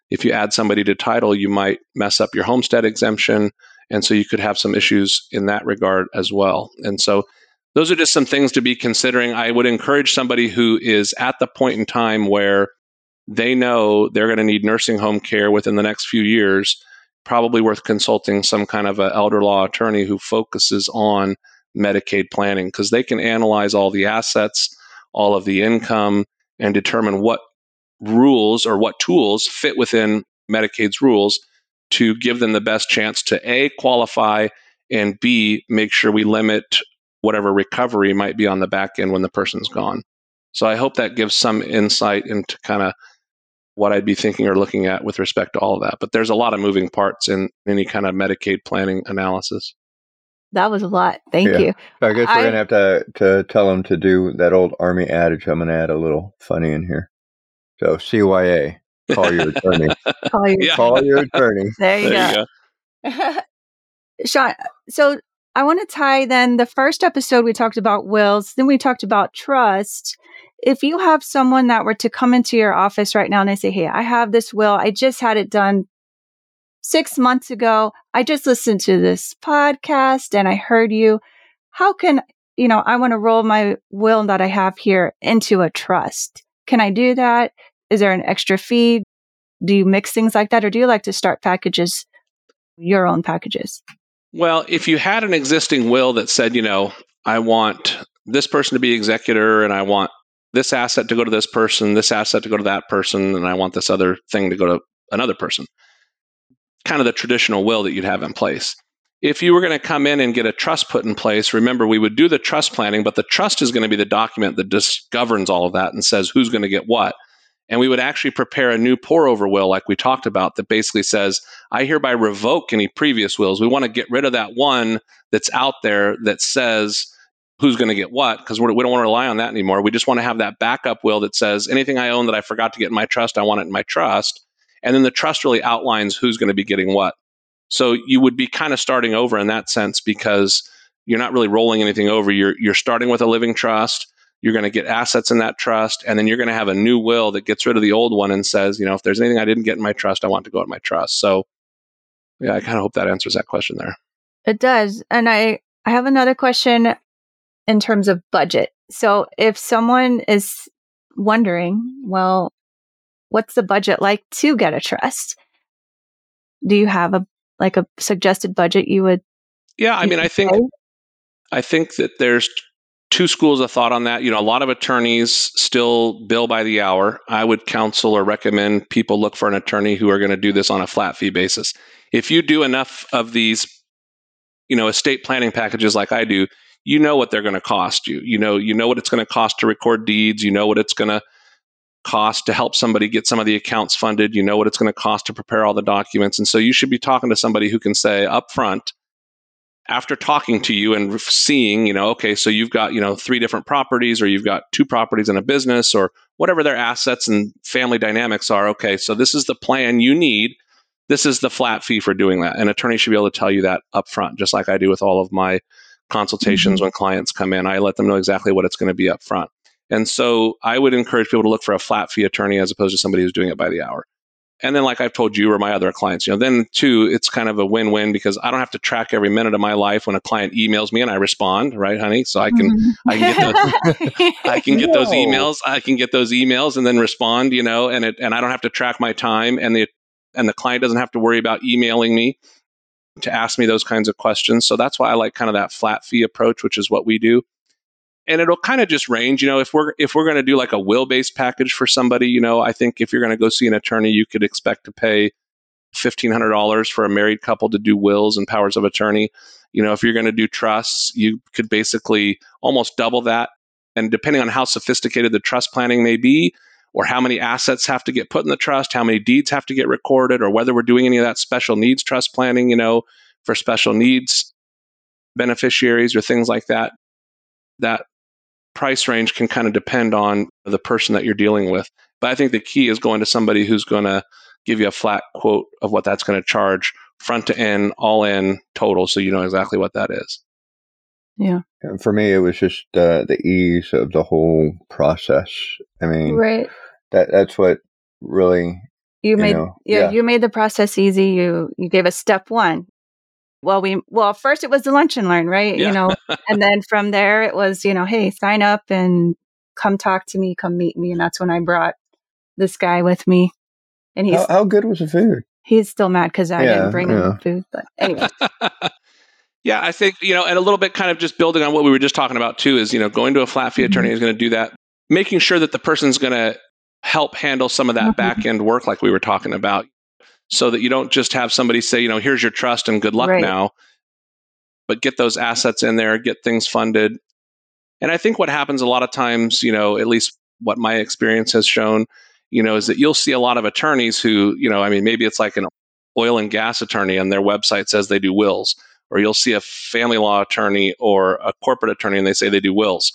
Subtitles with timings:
[0.09, 3.51] if you add somebody to title, you might mess up your homestead exemption.
[3.89, 6.69] And so you could have some issues in that regard as well.
[6.83, 7.23] And so
[7.77, 9.35] those are just some things to be considering.
[9.35, 12.69] I would encourage somebody who is at the point in time where
[13.27, 16.75] they know they're going to need nursing home care within the next few years,
[17.23, 21.35] probably worth consulting some kind of an elder law attorney who focuses on
[21.77, 24.75] Medicaid planning because they can analyze all the assets,
[25.13, 26.25] all of the income,
[26.57, 27.41] and determine what
[27.99, 31.39] rules or what tools fit within Medicaid's rules
[31.91, 34.47] to give them the best chance to A, qualify,
[34.89, 36.65] and B, make sure we limit
[37.27, 40.01] whatever recovery might be on the back end when the person's gone.
[40.53, 42.93] So I hope that gives some insight into kind of
[43.75, 45.97] what I'd be thinking or looking at with respect to all of that.
[45.99, 49.75] But there's a lot of moving parts in any kind of Medicaid planning analysis.
[50.53, 51.19] That was a lot.
[51.33, 51.57] Thank Yeah.
[51.59, 51.73] you.
[52.01, 55.05] I guess we're I- gonna have to to tell them to do that old army
[55.07, 55.45] adage.
[55.47, 57.11] I'm gonna add a little funny in here.
[57.81, 58.77] So CYA,
[59.11, 59.89] call your attorney.
[60.31, 60.75] Call your- Yeah.
[60.75, 61.69] call your attorney.
[61.77, 62.45] There you There go.
[63.03, 63.41] you go.
[64.25, 64.53] Shawn,
[64.89, 65.19] so
[65.57, 69.01] I want to tie then the first episode we talked about wills, then we talked
[69.01, 70.15] about trust.
[70.59, 73.55] If you have someone that were to come into your office right now and they
[73.55, 75.87] say, Hey, I have this will, I just had it done
[76.81, 77.91] six months ago.
[78.13, 81.19] I just listened to this podcast and I heard you.
[81.71, 82.21] How can,
[82.55, 86.43] you know, I want to roll my will that I have here into a trust.
[86.67, 87.51] Can I do that?
[87.89, 89.01] Is there an extra fee?
[89.65, 92.05] Do you mix things like that or do you like to start packages,
[92.77, 93.81] your own packages?
[94.37, 96.93] Well, if you had an existing will that said, you know,
[97.25, 97.97] I want
[98.27, 100.11] this person to be executor and I want
[100.53, 103.47] this asset to go to this person, this asset to go to that person, and
[103.47, 104.79] I want this other thing to go to
[105.11, 105.65] another person.
[106.85, 108.75] Kind of the traditional will that you'd have in place.
[109.23, 111.87] If you were going to come in and get a trust put in place, remember
[111.87, 114.55] we would do the trust planning, but the trust is going to be the document
[114.57, 117.15] that just governs all of that and says who's going to get what.
[117.69, 120.69] And we would actually prepare a new pour over will, like we talked about, that
[120.69, 123.59] basically says, I hereby revoke any previous wills.
[123.59, 125.01] We want to get rid of that one
[125.31, 127.07] that's out there that says
[127.59, 129.81] who's going to get what, because we don't want to rely on that anymore.
[129.81, 132.41] We just want to have that backup will that says anything I own that I
[132.41, 134.45] forgot to get in my trust, I want it in my trust.
[134.83, 137.15] And then the trust really outlines who's going to be getting what.
[137.69, 140.69] So you would be kind of starting over in that sense because
[141.05, 142.31] you're not really rolling anything over.
[142.31, 144.07] You're you're starting with a living trust.
[144.41, 146.73] You're going to get assets in that trust, and then you're going to have a
[146.73, 149.19] new will that gets rid of the old one and says, you know, if there's
[149.19, 151.19] anything I didn't get in my trust, I want to go in my trust.
[151.19, 151.45] So,
[152.39, 153.95] yeah, I kind of hope that answers that question there.
[154.45, 155.03] It does.
[155.09, 156.95] And I, I have another question
[157.67, 158.69] in terms of budget.
[158.89, 160.69] So if someone is
[161.15, 162.53] wondering, well,
[163.29, 165.35] what's the budget like to get a trust?
[166.65, 167.25] Do you have a
[167.59, 169.21] like a suggested budget you would
[169.77, 170.51] Yeah, I mean, I think?
[171.51, 172.49] I think that there's
[173.09, 174.23] two schools of thought on that.
[174.23, 177.19] You know, a lot of attorneys still bill by the hour.
[177.29, 180.51] I would counsel or recommend people look for an attorney who are going to do
[180.51, 181.73] this on a flat fee basis.
[182.11, 183.67] If you do enough of these,
[184.69, 186.47] you know, estate planning packages like I do,
[186.83, 188.21] you know what they're going to cost you.
[188.23, 190.43] You know, you know what it's going to cost to record deeds.
[190.43, 191.21] You know what it's going to
[192.05, 194.33] cost to help somebody get some of the accounts funded.
[194.33, 196.39] You know what it's going to cost to prepare all the documents.
[196.39, 198.93] And so you should be talking to somebody who can say up front,
[199.89, 203.39] after talking to you and seeing, you know, okay, so you've got, you know, three
[203.39, 207.53] different properties or you've got two properties in a business or whatever their assets and
[207.63, 208.67] family dynamics are.
[208.69, 210.51] Okay, so this is the plan you need.
[211.09, 212.57] This is the flat fee for doing that.
[212.57, 214.89] An attorney should be able to tell you that up front, just like I do
[214.89, 215.61] with all of my
[216.09, 216.85] consultations mm-hmm.
[216.85, 217.65] when clients come in.
[217.65, 219.49] I let them know exactly what it's going to be up front.
[219.89, 222.93] And so I would encourage people to look for a flat fee attorney as opposed
[222.93, 224.05] to somebody who's doing it by the hour.
[224.63, 227.29] And then, like I've told you or my other clients, you know, then too, it's
[227.29, 229.73] kind of a win win because I don't have to track every minute of my
[229.73, 232.23] life when a client emails me and I respond, right, honey?
[232.23, 233.09] So I can, mm-hmm.
[233.09, 236.87] I can get those, I can get those emails, I can get those emails and
[236.87, 239.75] then respond, you know, and it, and I don't have to track my time and
[239.75, 239.87] the,
[240.33, 242.39] and the client doesn't have to worry about emailing me
[243.21, 244.65] to ask me those kinds of questions.
[244.65, 247.19] So that's why I like kind of that flat fee approach, which is what we
[247.19, 247.43] do
[248.27, 250.57] and it'll kind of just range you know if we're if we're going to do
[250.57, 253.37] like a will based package for somebody you know i think if you're going to
[253.37, 255.31] go see an attorney you could expect to pay
[255.95, 259.31] $1500 for a married couple to do wills and powers of attorney.
[259.73, 263.49] You know if you're going to do trusts you could basically almost double that
[263.95, 266.53] and depending on how sophisticated the trust planning may be
[266.93, 269.65] or how many assets have to get put in the trust how many deeds have
[269.67, 272.75] to get recorded or whether we're doing any of that special needs trust planning you
[272.75, 273.03] know
[273.43, 274.53] for special needs
[275.35, 276.93] beneficiaries or things like that
[277.79, 278.05] that
[278.77, 281.89] price range can kind of depend on the person that you're dealing with.
[282.21, 284.23] But I think the key is going to somebody who's going to
[284.67, 288.23] give you a flat quote of what that's going to charge front to end, all
[288.23, 290.43] in total, so you know exactly what that is.
[291.37, 291.61] Yeah.
[291.81, 295.51] And for me, it was just uh, the ease of the whole process.
[295.99, 296.69] I mean, right.
[297.11, 297.79] That that's what
[298.21, 298.79] really
[299.23, 299.55] you, you made.
[299.55, 301.29] Know, yeah, yeah, you made the process easy.
[301.29, 302.87] You you gave us step one
[303.61, 305.87] well we well first it was the lunch and learn right yeah.
[305.87, 306.13] you know
[306.49, 309.35] and then from there it was you know hey sign up and
[309.75, 311.95] come talk to me come meet me and that's when i brought
[312.57, 313.51] this guy with me
[314.15, 316.91] and he's how, how good was the food he's still mad because i yeah, didn't
[316.91, 317.31] bring yeah.
[317.31, 318.27] him food but anyway
[319.63, 321.83] yeah i think you know and a little bit kind of just building on what
[321.83, 323.91] we were just talking about too is you know going to a flat fee mm-hmm.
[323.91, 324.73] attorney is going to do that
[325.09, 326.57] making sure that the person's going to
[327.03, 328.39] help handle some of that mm-hmm.
[328.39, 329.85] back end work like we were talking about
[330.49, 333.15] so that you don't just have somebody say, you know, here's your trust and good
[333.15, 333.41] luck right.
[333.41, 333.71] now,
[334.87, 337.17] but get those assets in there, get things funded.
[337.99, 340.95] And I think what happens a lot of times, you know, at least what my
[340.95, 342.05] experience has shown,
[342.51, 345.03] you know, is that you'll see a lot of attorneys who, you know, I mean,
[345.03, 345.67] maybe it's like an
[346.17, 348.75] oil and gas attorney and their website says they do wills,
[349.09, 352.59] or you'll see a family law attorney or a corporate attorney and they say they
[352.59, 353.11] do wills.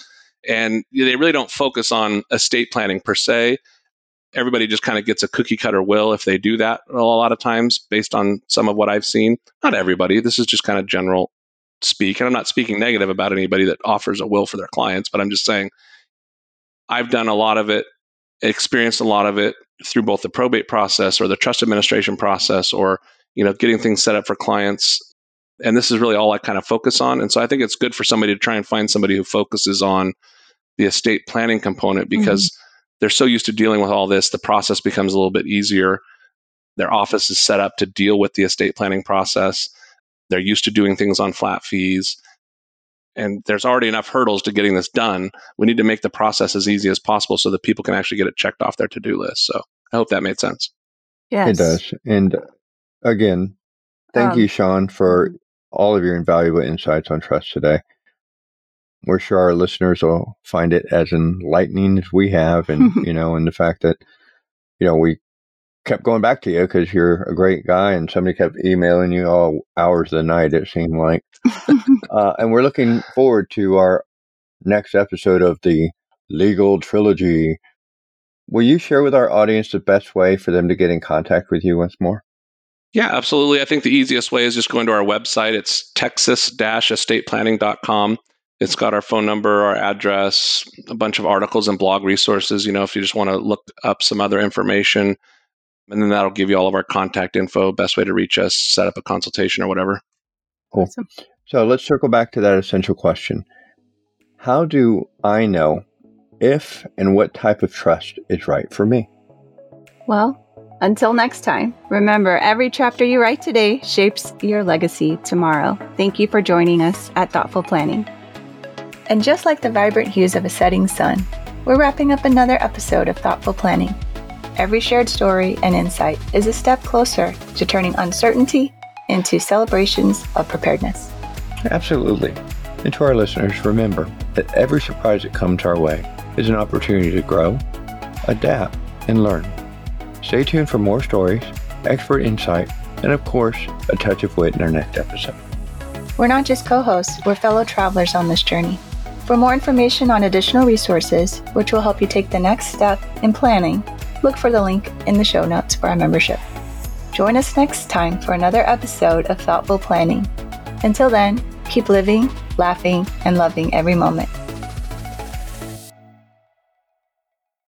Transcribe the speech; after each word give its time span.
And 0.48 0.84
they 0.92 1.16
really 1.16 1.32
don't 1.32 1.50
focus 1.50 1.92
on 1.92 2.24
estate 2.30 2.72
planning 2.72 3.00
per 3.00 3.14
se 3.14 3.58
everybody 4.34 4.66
just 4.66 4.82
kind 4.82 4.98
of 4.98 5.04
gets 5.04 5.22
a 5.22 5.28
cookie 5.28 5.56
cutter 5.56 5.82
will 5.82 6.12
if 6.12 6.24
they 6.24 6.38
do 6.38 6.56
that 6.56 6.80
a 6.90 7.02
lot 7.02 7.32
of 7.32 7.38
times 7.38 7.78
based 7.90 8.14
on 8.14 8.40
some 8.48 8.68
of 8.68 8.76
what 8.76 8.88
I've 8.88 9.04
seen. 9.04 9.36
Not 9.62 9.74
everybody. 9.74 10.20
This 10.20 10.38
is 10.38 10.46
just 10.46 10.64
kind 10.64 10.78
of 10.78 10.86
general 10.86 11.30
speak. 11.82 12.20
And 12.20 12.26
I'm 12.26 12.32
not 12.32 12.48
speaking 12.48 12.78
negative 12.78 13.10
about 13.10 13.32
anybody 13.32 13.64
that 13.64 13.78
offers 13.84 14.20
a 14.20 14.26
will 14.26 14.46
for 14.46 14.56
their 14.56 14.68
clients, 14.68 15.08
but 15.08 15.20
I'm 15.20 15.30
just 15.30 15.44
saying 15.44 15.70
I've 16.88 17.10
done 17.10 17.28
a 17.28 17.34
lot 17.34 17.58
of 17.58 17.70
it, 17.70 17.86
experienced 18.40 19.00
a 19.00 19.04
lot 19.04 19.26
of 19.26 19.38
it 19.38 19.54
through 19.84 20.02
both 20.02 20.22
the 20.22 20.28
probate 20.28 20.68
process 20.68 21.20
or 21.20 21.28
the 21.28 21.36
trust 21.36 21.62
administration 21.62 22.16
process 22.16 22.72
or, 22.72 23.00
you 23.34 23.44
know, 23.44 23.52
getting 23.52 23.78
things 23.78 24.02
set 24.02 24.14
up 24.14 24.26
for 24.26 24.36
clients. 24.36 25.00
And 25.64 25.76
this 25.76 25.90
is 25.90 25.98
really 25.98 26.16
all 26.16 26.32
I 26.32 26.38
kind 26.38 26.58
of 26.58 26.64
focus 26.64 27.00
on. 27.00 27.20
And 27.20 27.30
so 27.30 27.40
I 27.40 27.46
think 27.46 27.62
it's 27.62 27.76
good 27.76 27.94
for 27.94 28.04
somebody 28.04 28.34
to 28.34 28.38
try 28.38 28.56
and 28.56 28.66
find 28.66 28.90
somebody 28.90 29.16
who 29.16 29.24
focuses 29.24 29.82
on 29.82 30.12
the 30.78 30.84
estate 30.84 31.26
planning 31.28 31.60
component 31.60 32.08
because 32.08 32.50
mm-hmm 32.50 32.62
they're 33.02 33.10
so 33.10 33.24
used 33.24 33.46
to 33.46 33.52
dealing 33.52 33.80
with 33.80 33.90
all 33.90 34.06
this, 34.06 34.30
the 34.30 34.38
process 34.38 34.80
becomes 34.80 35.12
a 35.12 35.18
little 35.18 35.32
bit 35.32 35.48
easier. 35.48 35.98
Their 36.76 36.94
office 36.94 37.30
is 37.30 37.40
set 37.40 37.58
up 37.58 37.76
to 37.78 37.84
deal 37.84 38.16
with 38.16 38.34
the 38.34 38.44
estate 38.44 38.76
planning 38.76 39.02
process. 39.02 39.68
They're 40.30 40.38
used 40.38 40.62
to 40.64 40.70
doing 40.70 40.94
things 40.94 41.18
on 41.18 41.32
flat 41.32 41.64
fees. 41.64 42.16
And 43.16 43.42
there's 43.46 43.64
already 43.64 43.88
enough 43.88 44.08
hurdles 44.08 44.40
to 44.42 44.52
getting 44.52 44.76
this 44.76 44.88
done. 44.88 45.32
We 45.58 45.66
need 45.66 45.78
to 45.78 45.84
make 45.84 46.02
the 46.02 46.10
process 46.10 46.54
as 46.54 46.68
easy 46.68 46.88
as 46.90 47.00
possible 47.00 47.36
so 47.38 47.50
that 47.50 47.64
people 47.64 47.82
can 47.82 47.94
actually 47.94 48.18
get 48.18 48.28
it 48.28 48.36
checked 48.36 48.62
off 48.62 48.76
their 48.76 48.86
to 48.86 49.00
do 49.00 49.18
list. 49.18 49.46
So 49.46 49.60
I 49.92 49.96
hope 49.96 50.10
that 50.10 50.22
made 50.22 50.38
sense. 50.38 50.70
Yes. 51.28 51.48
It 51.48 51.56
does. 51.56 51.94
And 52.06 52.36
again, 53.02 53.56
thank 54.14 54.34
um, 54.34 54.38
you, 54.38 54.46
Shawn, 54.46 54.86
for 54.86 55.30
mm-hmm. 55.30 55.36
all 55.72 55.96
of 55.96 56.04
your 56.04 56.14
invaluable 56.14 56.60
insights 56.60 57.10
on 57.10 57.20
trust 57.20 57.52
today 57.52 57.80
we're 59.06 59.18
sure 59.18 59.38
our 59.38 59.54
listeners 59.54 60.02
will 60.02 60.38
find 60.42 60.72
it 60.72 60.86
as 60.90 61.12
enlightening 61.12 61.98
as 61.98 62.12
we 62.12 62.30
have, 62.30 62.68
and 62.68 62.94
you 63.06 63.12
know, 63.12 63.36
and 63.36 63.46
the 63.46 63.52
fact 63.52 63.82
that 63.82 63.98
you 64.78 64.86
know 64.86 64.96
we 64.96 65.18
kept 65.84 66.04
going 66.04 66.22
back 66.22 66.42
to 66.42 66.50
you 66.50 66.62
because 66.62 66.92
you're 66.92 67.22
a 67.24 67.34
great 67.34 67.66
guy, 67.66 67.92
and 67.92 68.10
somebody 68.10 68.36
kept 68.36 68.56
emailing 68.64 69.12
you 69.12 69.26
all 69.26 69.60
hours 69.76 70.12
of 70.12 70.18
the 70.18 70.22
night. 70.22 70.54
It 70.54 70.68
seemed 70.68 70.96
like, 70.96 71.24
uh, 72.10 72.34
and 72.38 72.52
we're 72.52 72.62
looking 72.62 73.02
forward 73.14 73.50
to 73.52 73.76
our 73.76 74.04
next 74.64 74.94
episode 74.94 75.42
of 75.42 75.58
the 75.62 75.90
Legal 76.30 76.80
Trilogy. 76.80 77.58
Will 78.48 78.62
you 78.62 78.78
share 78.78 79.02
with 79.02 79.14
our 79.14 79.30
audience 79.30 79.70
the 79.70 79.80
best 79.80 80.14
way 80.14 80.36
for 80.36 80.50
them 80.50 80.68
to 80.68 80.74
get 80.74 80.90
in 80.90 81.00
contact 81.00 81.50
with 81.50 81.64
you 81.64 81.78
once 81.78 81.96
more? 82.00 82.22
Yeah, 82.92 83.16
absolutely. 83.16 83.62
I 83.62 83.64
think 83.64 83.84
the 83.84 83.90
easiest 83.90 84.32
way 84.32 84.44
is 84.44 84.54
just 84.54 84.68
going 84.68 84.84
to 84.86 84.92
our 84.92 85.02
website. 85.02 85.54
It's 85.54 85.90
texas-estateplanning.com. 85.92 88.18
It's 88.62 88.76
got 88.76 88.94
our 88.94 89.02
phone 89.02 89.26
number, 89.26 89.62
our 89.62 89.74
address, 89.74 90.64
a 90.86 90.94
bunch 90.94 91.18
of 91.18 91.26
articles 91.26 91.66
and 91.66 91.76
blog 91.76 92.04
resources. 92.04 92.64
You 92.64 92.70
know, 92.70 92.84
if 92.84 92.94
you 92.94 93.02
just 93.02 93.16
want 93.16 93.28
to 93.28 93.36
look 93.36 93.60
up 93.82 94.04
some 94.04 94.20
other 94.20 94.38
information, 94.38 95.16
and 95.88 96.00
then 96.00 96.10
that'll 96.10 96.30
give 96.30 96.48
you 96.48 96.56
all 96.56 96.68
of 96.68 96.74
our 96.76 96.84
contact 96.84 97.34
info, 97.34 97.72
best 97.72 97.96
way 97.96 98.04
to 98.04 98.14
reach 98.14 98.38
us, 98.38 98.54
set 98.54 98.86
up 98.86 98.96
a 98.96 99.02
consultation 99.02 99.64
or 99.64 99.66
whatever. 99.66 100.00
Cool. 100.72 100.84
Awesome. 100.84 101.08
So 101.44 101.66
let's 101.66 101.84
circle 101.84 102.08
back 102.08 102.30
to 102.32 102.40
that 102.40 102.56
essential 102.56 102.94
question. 102.94 103.44
How 104.36 104.64
do 104.64 105.08
I 105.24 105.46
know 105.46 105.84
if 106.40 106.86
and 106.96 107.16
what 107.16 107.34
type 107.34 107.64
of 107.64 107.74
trust 107.74 108.20
is 108.28 108.46
right 108.46 108.72
for 108.72 108.86
me? 108.86 109.08
Well, 110.06 110.38
until 110.80 111.14
next 111.14 111.40
time, 111.42 111.74
remember 111.90 112.38
every 112.38 112.70
chapter 112.70 113.04
you 113.04 113.20
write 113.20 113.42
today 113.42 113.80
shapes 113.82 114.32
your 114.40 114.62
legacy 114.62 115.18
tomorrow. 115.24 115.76
Thank 115.96 116.20
you 116.20 116.28
for 116.28 116.40
joining 116.40 116.80
us 116.80 117.10
at 117.16 117.32
Thoughtful 117.32 117.64
Planning. 117.64 118.08
And 119.06 119.22
just 119.22 119.44
like 119.44 119.60
the 119.60 119.70
vibrant 119.70 120.08
hues 120.08 120.34
of 120.34 120.44
a 120.44 120.50
setting 120.50 120.86
sun, 120.86 121.26
we're 121.64 121.78
wrapping 121.78 122.12
up 122.12 122.24
another 122.24 122.62
episode 122.62 123.08
of 123.08 123.18
Thoughtful 123.18 123.52
Planning. 123.52 123.94
Every 124.56 124.80
shared 124.80 125.08
story 125.08 125.58
and 125.62 125.74
insight 125.74 126.18
is 126.34 126.46
a 126.46 126.52
step 126.52 126.82
closer 126.82 127.32
to 127.56 127.66
turning 127.66 127.94
uncertainty 127.96 128.72
into 129.08 129.38
celebrations 129.38 130.24
of 130.36 130.48
preparedness. 130.48 131.10
Absolutely. 131.70 132.32
And 132.84 132.92
to 132.94 133.04
our 133.04 133.14
listeners, 133.14 133.64
remember 133.64 134.10
that 134.34 134.52
every 134.54 134.80
surprise 134.80 135.22
that 135.22 135.34
comes 135.34 135.64
our 135.64 135.78
way 135.78 136.04
is 136.36 136.48
an 136.48 136.56
opportunity 136.56 137.10
to 137.10 137.22
grow, 137.22 137.58
adapt, 138.28 138.76
and 139.08 139.22
learn. 139.22 139.46
Stay 140.22 140.44
tuned 140.44 140.68
for 140.68 140.78
more 140.78 141.02
stories, 141.02 141.42
expert 141.84 142.20
insight, 142.20 142.70
and 143.02 143.12
of 143.12 143.24
course, 143.24 143.58
a 143.88 143.96
touch 143.96 144.22
of 144.22 144.36
wit 144.36 144.54
in 144.56 144.62
our 144.62 144.70
next 144.70 144.96
episode. 144.96 145.34
We're 146.18 146.28
not 146.28 146.44
just 146.44 146.66
co 146.66 146.82
hosts, 146.82 147.20
we're 147.24 147.34
fellow 147.34 147.64
travelers 147.64 148.14
on 148.14 148.28
this 148.28 148.42
journey. 148.42 148.78
For 149.26 149.36
more 149.36 149.54
information 149.54 150.10
on 150.10 150.24
additional 150.24 150.66
resources, 150.66 151.42
which 151.52 151.72
will 151.72 151.80
help 151.80 152.00
you 152.00 152.06
take 152.06 152.28
the 152.28 152.38
next 152.38 152.66
step 152.66 153.00
in 153.22 153.32
planning, 153.32 153.82
look 154.22 154.36
for 154.36 154.50
the 154.50 154.60
link 154.60 154.90
in 155.06 155.16
the 155.16 155.24
show 155.24 155.44
notes 155.44 155.74
for 155.74 155.88
our 155.88 155.96
membership. 155.96 156.40
Join 157.12 157.36
us 157.36 157.56
next 157.56 157.88
time 157.88 158.20
for 158.20 158.32
another 158.32 158.68
episode 158.68 159.26
of 159.26 159.40
Thoughtful 159.40 159.78
Planning. 159.78 160.26
Until 160.82 161.08
then, 161.08 161.42
keep 161.70 161.88
living, 161.88 162.30
laughing, 162.58 163.06
and 163.24 163.38
loving 163.38 163.72
every 163.72 163.94
moment. 163.94 164.28